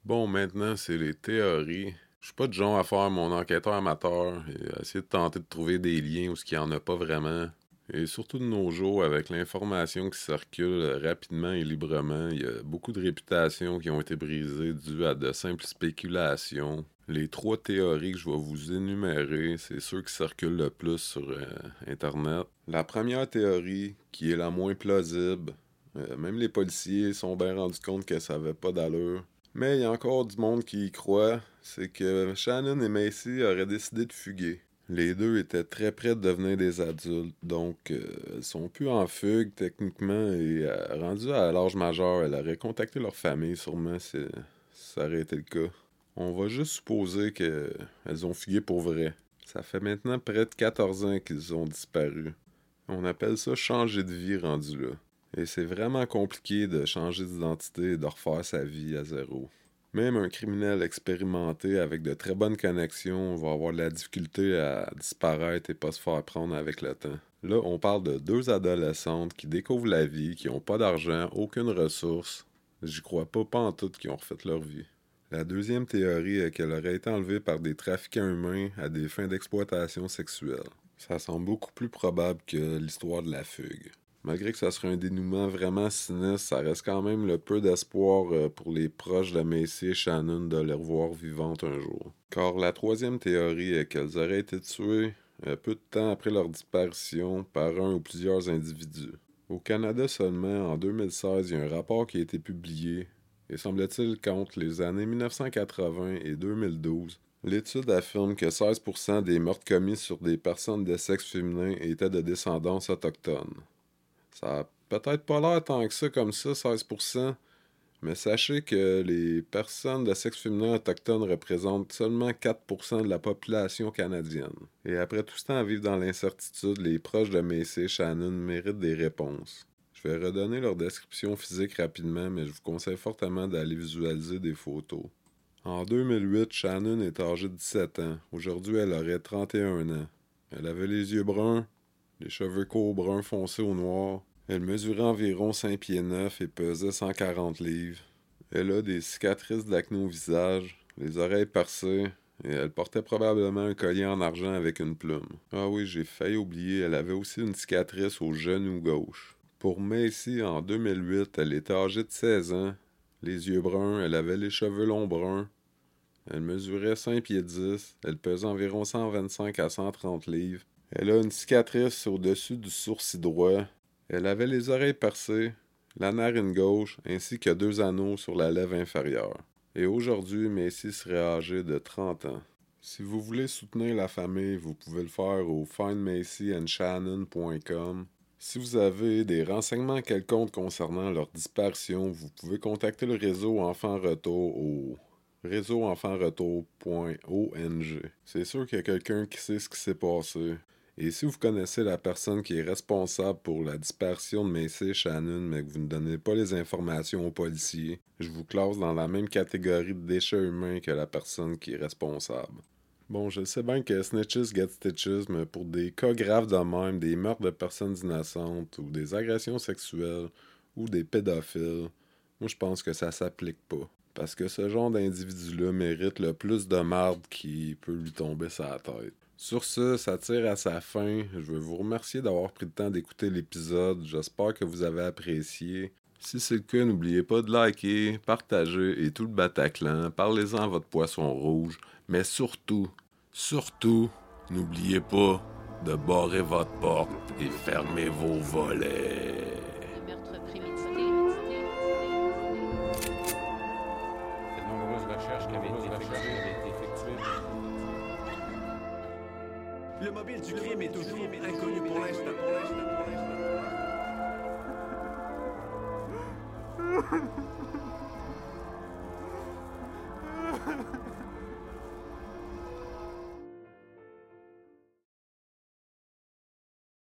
Bon, 0.05 0.27
maintenant, 0.27 0.77
c'est 0.77 0.97
les 0.97 1.15
théories. 1.15 1.95
Je 2.25 2.29
suis 2.29 2.37
pas 2.37 2.47
de 2.47 2.55
genre 2.55 2.79
à 2.79 2.85
faire 2.85 3.11
mon 3.11 3.33
enquêteur 3.33 3.75
amateur 3.75 4.43
et 4.49 4.75
à 4.75 4.81
essayer 4.81 5.03
de 5.03 5.07
tenter 5.07 5.41
de 5.41 5.45
trouver 5.45 5.79
des 5.79 6.01
liens 6.01 6.31
où 6.31 6.37
ce 6.37 6.43
qu'il 6.43 6.57
n'y 6.57 6.65
en 6.65 6.71
a 6.71 6.81
pas 6.81 6.97
vraiment. 6.97 7.51
Et 7.93 8.07
surtout 8.07 8.39
de 8.39 8.47
nos 8.47 8.71
jours, 8.71 9.05
avec 9.05 9.29
l'information 9.29 10.09
qui 10.09 10.19
circule 10.19 11.03
rapidement 11.05 11.53
et 11.53 11.63
librement, 11.63 12.31
il 12.31 12.41
y 12.41 12.47
a 12.47 12.63
beaucoup 12.63 12.93
de 12.93 13.03
réputations 13.03 13.79
qui 13.79 13.91
ont 13.91 14.01
été 14.01 14.17
brisées 14.17 14.73
dues 14.73 15.05
à 15.05 15.15
de 15.15 15.33
simples 15.33 15.67
spéculations. 15.67 16.87
Les 17.09 17.29
trois 17.29 17.59
théories 17.59 18.13
que 18.13 18.19
je 18.19 18.31
vais 18.31 18.39
vous 18.39 18.73
énumérer, 18.73 19.57
c'est 19.59 19.81
ceux 19.81 20.01
qui 20.01 20.15
circulent 20.15 20.57
le 20.57 20.71
plus 20.71 20.97
sur 20.97 21.29
euh, 21.29 21.45
Internet. 21.87 22.47
La 22.69 22.85
première 22.85 23.29
théorie, 23.29 23.97
qui 24.13 24.33
est 24.33 24.37
la 24.37 24.49
moins 24.49 24.75
plausible, 24.75 25.53
euh, 25.99 26.17
même 26.17 26.39
les 26.39 26.49
policiers 26.49 27.13
sont 27.13 27.37
bien 27.37 27.55
rendus 27.55 27.81
compte 27.81 28.07
que 28.07 28.19
ça 28.19 28.39
n'avait 28.39 28.55
pas 28.55 28.73
d'allure. 28.73 29.25
Mais 29.55 29.77
il 29.77 29.83
y 29.83 29.85
a 29.85 29.91
encore 29.93 30.27
du 30.27 30.37
monde 30.37 30.65
qui 30.65 30.87
y 30.87 30.91
croit, 30.91 31.41
c'est 31.63 31.89
que 31.89 32.33
Shannon 32.35 32.81
et 32.81 32.89
Macy 32.89 33.43
auraient 33.43 33.67
décidé 33.67 34.05
de 34.05 34.13
fuguer. 34.13 34.61
Les 34.89 35.15
deux 35.15 35.39
étaient 35.39 35.65
très 35.65 35.93
près 35.93 36.17
de 36.17 36.21
devenir 36.21 36.57
des 36.57 36.81
adultes, 36.81 37.37
donc 37.43 37.91
euh, 37.91 38.05
elles 38.35 38.45
sont 38.45 38.69
plus 38.69 38.89
en 38.89 39.07
fugue 39.07 39.55
techniquement 39.55 40.27
et 40.33 40.67
euh, 40.67 40.99
rendues 41.01 41.33
à 41.33 41.53
l'âge 41.53 41.77
majeur, 41.77 42.25
elles 42.25 42.35
auraient 42.35 42.57
contacté 42.57 42.99
leur 43.01 43.17
famille 43.17 43.57
sûrement 43.57 43.99
si 43.99 44.19
ça 44.73 45.07
aurait 45.07 45.23
été 45.23 45.37
le 45.37 45.43
cas. 45.43 45.73
On 46.17 46.33
va 46.33 46.49
juste 46.49 46.73
supposer 46.73 47.33
qu'elles 47.33 48.27
ont 48.27 48.35
fugué 48.35 48.61
pour 48.61 48.81
vrai. 48.81 49.15
Ça 49.47 49.63
fait 49.63 49.81
maintenant 49.81 50.19
près 50.19 50.45
de 50.45 50.55
14 50.55 51.05
ans 51.05 51.19
qu'ils 51.19 51.55
ont 51.55 51.65
disparu. 51.65 52.35
On 52.89 53.05
appelle 53.05 53.39
ça 53.39 53.55
changer 53.55 54.03
de 54.03 54.13
vie 54.13 54.37
rendu 54.37 54.77
là. 54.79 54.91
Et 55.37 55.47
c'est 55.47 55.65
vraiment 55.65 56.07
compliqué 56.07 56.67
de 56.67 56.85
changer 56.85 57.25
d'identité 57.25 57.93
et 57.93 57.97
de 57.97 58.07
refaire 58.07 58.45
sa 58.45 58.65
vie 58.65 58.97
à 58.97 59.05
zéro. 59.05 59.51
Même 59.93 60.17
un 60.17 60.29
criminel 60.29 60.83
expérimenté 60.83 61.79
avec 61.79 62.03
de 62.03 62.15
très 62.15 62.35
bonnes 62.35 62.57
connexions 62.57 63.37
va 63.37 63.53
avoir 63.53 63.73
de 63.73 63.79
la 63.79 63.91
difficulté 63.91 64.59
à 64.59 64.93
disparaître 64.99 65.71
et 65.71 65.75
pas 65.75 65.93
se 65.93 66.01
faire 66.01 66.23
prendre 66.25 66.55
avec 66.55 66.83
le 66.83 66.95
temps. 66.95 67.19
Là, 67.45 67.61
on 67.63 67.79
parle 67.79 68.03
de 68.03 68.19
deux 68.19 68.51
adolescentes 68.51 69.35
qui 69.35 69.47
découvrent 69.47 69.87
la 69.87 70.07
vie, 70.07 70.35
qui 70.35 70.49
n'ont 70.49 70.61
pas 70.61 70.79
d'argent, 70.79 71.29
aucune 71.33 71.71
ressource. 71.71 72.47
J'y 72.83 73.03
crois 73.03 73.27
pas, 73.27 73.45
pas 73.45 73.59
en 73.59 73.73
tout, 73.73 73.91
qui 73.91 74.09
ont 74.09 74.17
refait 74.17 74.35
leur 74.45 74.61
vie. 74.61 74.87
La 75.31 75.45
deuxième 75.45 75.87
théorie 75.87 76.39
est 76.39 76.51
qu'elle 76.51 76.73
aurait 76.73 76.97
été 76.97 77.11
enlevée 77.11 77.41
par 77.41 77.59
des 77.59 77.75
trafiquants 77.75 78.29
humains 78.29 78.71
à 78.77 78.89
des 78.89 79.09
fins 79.09 79.27
d'exploitation 79.27 80.09
sexuelle. 80.09 80.71
Ça 80.97 81.19
semble 81.19 81.45
beaucoup 81.45 81.73
plus 81.73 81.89
probable 81.89 82.41
que 82.47 82.79
l'histoire 82.79 83.23
de 83.23 83.31
la 83.31 83.45
fugue. 83.45 83.91
Malgré 84.25 84.53
que 84.53 84.59
ça 84.59 84.71
serait 84.71 84.89
un 84.89 84.97
dénouement 84.97 85.49
vraiment 85.49 85.91
sinistre, 85.91 86.49
ça 86.49 86.61
reste 86.61 86.83
quand 86.83 87.03
même 87.03 87.27
le 87.27 87.37
peu 87.37 87.61
d'espoir 87.61 88.33
euh, 88.33 88.49
pour 88.49 88.73
les 88.73 88.89
proches 88.89 89.33
de 89.33 89.43
Macy 89.43 89.89
et 89.89 89.95
Shannon 89.95 90.47
de 90.47 90.59
les 90.61 90.73
revoir 90.73 91.13
vivantes 91.13 91.63
un 91.63 91.79
jour. 91.79 92.11
Car 92.31 92.55
la 92.57 92.73
troisième 92.73 93.19
théorie 93.19 93.75
est 93.75 93.87
qu'elles 93.87 94.17
auraient 94.17 94.41
été 94.41 94.59
tuées 94.61 95.13
euh, 95.47 95.57
peu 95.57 95.75
de 95.75 95.81
temps 95.91 96.11
après 96.11 96.31
leur 96.31 96.49
disparition 96.49 97.45
par 97.45 97.79
un 97.79 97.95
ou 97.95 98.01
plusieurs 98.01 98.49
individus. 98.49 99.13
Au 99.51 99.59
Canada 99.59 100.09
seulement, 100.09 100.73
en 100.73 100.79
2016, 100.79 101.51
il 101.51 101.59
y 101.59 101.61
a 101.61 101.65
un 101.65 101.69
rapport 101.69 102.07
qui 102.07 102.17
a 102.17 102.23
été 102.23 102.39
publié, 102.39 103.09
et 103.51 103.59
semble-t-il 103.59 104.19
qu'entre 104.21 104.59
les 104.59 104.81
années 104.81 105.05
1980 105.05 106.21
et 106.25 106.35
2012, 106.35 107.21
l'étude 107.43 107.91
affirme 107.91 108.37
que 108.37 108.47
16% 108.47 109.23
des 109.23 109.39
meurtres 109.39 109.67
commis 109.67 109.99
sur 109.99 110.17
des 110.17 110.39
personnes 110.39 110.85
de 110.85 110.97
sexe 110.97 111.27
féminin 111.27 111.75
étaient 111.79 112.09
de 112.09 112.23
descendance 112.23 112.89
autochtone. 112.89 113.53
Ça 114.35 114.61
a 114.61 114.65
peut-être 114.89 115.25
pas 115.25 115.41
l'air 115.41 115.63
tant 115.63 115.87
que 115.87 115.95
ça 115.95 116.09
comme 116.09 116.33
ça, 116.33 116.51
16%, 116.51 117.35
mais 118.03 118.15
sachez 118.15 118.63
que 118.63 119.01
les 119.01 119.41
personnes 119.41 120.05
de 120.05 120.13
sexe 120.13 120.39
féminin 120.39 120.75
autochtone 120.75 121.23
représentent 121.23 121.93
seulement 121.93 122.31
4% 122.31 123.03
de 123.03 123.09
la 123.09 123.19
population 123.19 123.91
canadienne. 123.91 124.53
Et 124.85 124.97
après 124.97 125.23
tout 125.23 125.39
ce 125.39 125.45
temps 125.45 125.57
à 125.57 125.65
vivre 125.65 125.83
dans 125.83 125.97
l'incertitude, 125.97 126.79
les 126.79 126.99
proches 126.99 127.31
de 127.31 127.41
Macy 127.41 127.89
Shannon 127.89 128.31
méritent 128.31 128.81
des 128.81 128.95
réponses. 128.95 129.67
Je 129.95 130.09
vais 130.09 130.27
redonner 130.27 130.61
leur 130.61 130.77
description 130.77 131.37
physique 131.37 131.75
rapidement, 131.75 132.29
mais 132.29 132.45
je 132.45 132.53
vous 132.53 132.63
conseille 132.63 132.97
fortement 132.99 133.49
d'aller 133.49 133.77
visualiser 133.77 134.41
des 134.41 134.55
photos. 134.55 135.05
En 135.65 135.85
2008, 135.85 136.53
Shannon 136.53 137.01
est 137.01 137.21
âgée 137.21 137.49
de 137.49 137.55
17 137.55 137.99
ans. 138.01 138.19
Aujourd'hui, 138.33 138.77
elle 138.77 138.93
aurait 138.93 139.19
31 139.19 139.89
ans. 139.89 140.07
Elle 140.51 140.67
avait 140.67 140.87
les 140.87 141.15
yeux 141.15 141.23
bruns, 141.23 141.67
les 142.25 142.31
cheveux 142.31 142.65
courts 142.65 142.95
bruns 142.95 143.23
foncés 143.23 143.61
au 143.61 143.75
noir. 143.75 144.23
Elle 144.49 144.63
mesurait 144.63 145.03
environ 145.03 145.53
5 145.53 145.79
pieds 145.79 146.01
9 146.01 146.41
et 146.41 146.49
pesait 146.49 146.91
140 146.91 147.61
livres. 147.61 148.01
Elle 148.51 148.73
a 148.73 148.81
des 148.81 149.03
cicatrices 149.03 149.67
d'acné 149.67 150.03
au 150.03 150.09
visage, 150.09 150.79
les 150.97 151.19
oreilles 151.19 151.45
percées, 151.45 152.07
et 152.43 152.51
elle 152.51 152.71
portait 152.71 153.03
probablement 153.03 153.61
un 153.61 153.75
collier 153.75 154.07
en 154.07 154.23
argent 154.23 154.55
avec 154.55 154.81
une 154.81 154.97
plume. 154.97 155.29
Ah 155.53 155.69
oui, 155.69 155.87
j'ai 155.87 156.05
failli 156.05 156.37
oublier, 156.37 156.81
elle 156.81 156.95
avait 156.95 157.13
aussi 157.13 157.41
une 157.41 157.55
cicatrice 157.55 158.23
au 158.23 158.33
genou 158.33 158.81
gauche. 158.81 159.37
Pour 159.59 159.81
Macy, 159.81 160.43
en 160.43 160.63
2008, 160.63 161.39
elle 161.39 161.53
était 161.53 161.75
âgée 161.75 162.05
de 162.05 162.11
16 162.11 162.53
ans, 162.55 162.75
les 163.23 163.49
yeux 163.49 163.61
bruns, 163.61 164.01
elle 164.03 164.15
avait 164.15 164.39
les 164.39 164.51
cheveux 164.51 164.87
longs 164.87 165.07
bruns. 165.07 165.49
Elle 166.31 166.41
mesurait 166.41 166.97
5 166.97 167.23
pieds 167.23 167.43
10, 167.43 167.99
elle 168.05 168.17
pesait 168.17 168.47
environ 168.47 168.85
125 168.85 169.59
à 169.59 169.69
130 169.69 170.27
livres. 170.27 170.65
Elle 170.97 171.11
a 171.11 171.17
une 171.17 171.33
cicatrice 171.33 172.07
au-dessus 172.07 172.57
du 172.57 172.71
sourcil 172.71 173.21
droit. 173.21 173.65
Elle 174.09 174.27
avait 174.27 174.47
les 174.47 174.71
oreilles 174.71 174.95
percées, 174.95 175.53
la 175.97 176.13
narine 176.13 176.53
gauche 176.53 176.99
ainsi 177.05 177.41
que 177.41 177.51
deux 177.51 177.81
anneaux 177.81 178.17
sur 178.17 178.37
la 178.37 178.53
lèvre 178.53 178.75
inférieure. 178.75 179.37
Et 179.75 179.87
aujourd'hui, 179.87 180.49
Macy 180.49 180.93
serait 180.93 181.19
âgée 181.19 181.65
de 181.65 181.79
30 181.79 182.27
ans. 182.27 182.41
Si 182.81 183.03
vous 183.03 183.21
voulez 183.21 183.49
soutenir 183.49 183.97
la 183.97 184.07
famille, 184.07 184.57
vous 184.57 184.75
pouvez 184.75 185.03
le 185.03 185.09
faire 185.09 185.51
au 185.51 185.65
findmacyandshannon.com. 185.65 188.07
Si 188.39 188.61
vous 188.61 188.77
avez 188.77 189.25
des 189.25 189.43
renseignements 189.43 190.03
quelconques 190.03 190.53
concernant 190.53 191.11
leur 191.11 191.27
disparition, 191.29 192.11
vous 192.11 192.29
pouvez 192.41 192.61
contacter 192.61 193.07
le 193.07 193.17
réseau 193.17 193.59
Enfants 193.59 193.99
Retour 193.99 194.57
au 194.57 194.97
réseauenfantsretour.ong. 195.43 198.03
C'est 198.25 198.45
sûr 198.45 198.65
qu'il 198.67 198.77
y 198.77 198.81
a 198.81 198.85
quelqu'un 198.85 199.27
qui 199.27 199.39
sait 199.39 199.59
ce 199.59 199.69
qui 199.69 199.81
s'est 199.81 199.95
passé. 199.95 200.55
Et 200.97 201.11
si 201.11 201.27
vous 201.27 201.37
connaissez 201.39 201.83
la 201.83 201.99
personne 201.99 202.43
qui 202.43 202.57
est 202.59 202.63
responsable 202.63 203.41
pour 203.43 203.65
la 203.65 203.77
disparition 203.77 204.45
de 204.45 204.51
Macy 204.51 204.95
Shannon, 204.95 205.41
mais 205.41 205.65
que 205.65 205.71
vous 205.73 205.81
ne 205.81 205.89
donnez 205.89 206.19
pas 206.19 206.35
les 206.35 206.55
informations 206.55 207.27
aux 207.27 207.33
policiers, 207.33 208.01
je 208.21 208.29
vous 208.31 208.45
classe 208.45 208.79
dans 208.79 208.95
la 208.95 209.09
même 209.09 209.29
catégorie 209.29 209.95
de 209.95 210.07
déchets 210.07 210.39
humains 210.39 210.79
que 210.79 210.93
la 210.93 211.09
personne 211.09 211.59
qui 211.59 211.73
est 211.73 211.77
responsable. 211.77 212.63
Bon, 213.11 213.29
je 213.29 213.45
sais 213.45 213.65
bien 213.65 213.83
que 213.83 214.03
snitches 214.03 214.55
get 214.55 214.69
stitches, 214.69 215.29
mais 215.29 215.47
pour 215.47 215.65
des 215.65 215.91
cas 215.91 216.15
graves 216.15 216.47
de 216.47 216.57
même, 216.57 217.01
des 217.01 217.17
meurtres 217.17 217.43
de 217.43 217.51
personnes 217.51 217.97
innocentes, 217.97 218.79
ou 218.79 218.89
des 218.89 219.15
agressions 219.17 219.59
sexuelles, 219.59 220.29
ou 220.77 220.89
des 220.89 221.05
pédophiles, 221.05 221.89
moi 222.41 222.49
je 222.49 222.57
pense 222.57 222.85
que 222.85 222.93
ça 222.93 223.11
s'applique 223.11 223.61
pas. 223.69 223.91
Parce 224.15 224.37
que 224.37 224.47
ce 224.47 224.69
genre 224.69 224.93
d'individu-là 224.93 225.73
mérite 225.73 226.21
le 226.21 226.33
plus 226.35 226.69
de 226.69 226.81
marde 226.81 227.27
qui 227.29 227.77
peut 227.81 227.95
lui 227.95 228.13
tomber 228.13 228.49
sur 228.49 228.65
la 228.65 228.79
tête. 228.79 229.24
Sur 229.45 229.63
ce, 229.63 229.99
ça 229.99 230.17
tire 230.17 230.51
à 230.51 230.57
sa 230.57 230.81
fin. 230.81 231.25
Je 231.35 231.53
veux 231.53 231.59
vous 231.59 231.77
remercier 231.77 232.23
d'avoir 232.23 232.51
pris 232.51 232.65
le 232.65 232.73
temps 232.73 232.89
d'écouter 232.89 233.29
l'épisode. 233.29 234.03
J'espère 234.07 234.55
que 234.55 234.65
vous 234.65 234.83
avez 234.83 235.03
apprécié. 235.03 235.93
Si 236.19 236.41
c'est 236.41 236.55
le 236.55 236.61
cas, 236.63 236.83
n'oubliez 236.83 237.23
pas 237.23 237.43
de 237.43 237.53
liker, 237.53 238.17
partager 238.25 239.05
et 239.05 239.11
tout 239.11 239.25
le 239.25 239.29
Bataclan. 239.29 240.11
Parlez-en 240.11 240.63
à 240.63 240.67
votre 240.67 240.87
poisson 240.87 241.31
rouge. 241.35 241.79
Mais 242.09 242.25
surtout, 242.25 242.89
surtout, 243.33 244.09
n'oubliez 244.49 245.01
pas 245.01 245.47
de 245.85 245.95
barrer 245.95 246.41
votre 246.41 246.73
porte 246.81 247.11
et 247.39 247.51
fermer 247.51 248.09
vos 248.09 248.41
volets. 248.41 249.64
Le 260.01 260.11
mobile 260.11 260.41
du 260.41 260.55
crime 260.55 260.83
est 260.83 260.93
toujours 260.93 261.19
inconnu 261.19 261.81
pour 261.81 261.99
l'instant. 262.01 262.25
Pour 262.41 262.51
l'instant, 262.51 262.75
pour 262.97 263.07
l'instant. 263.07 263.35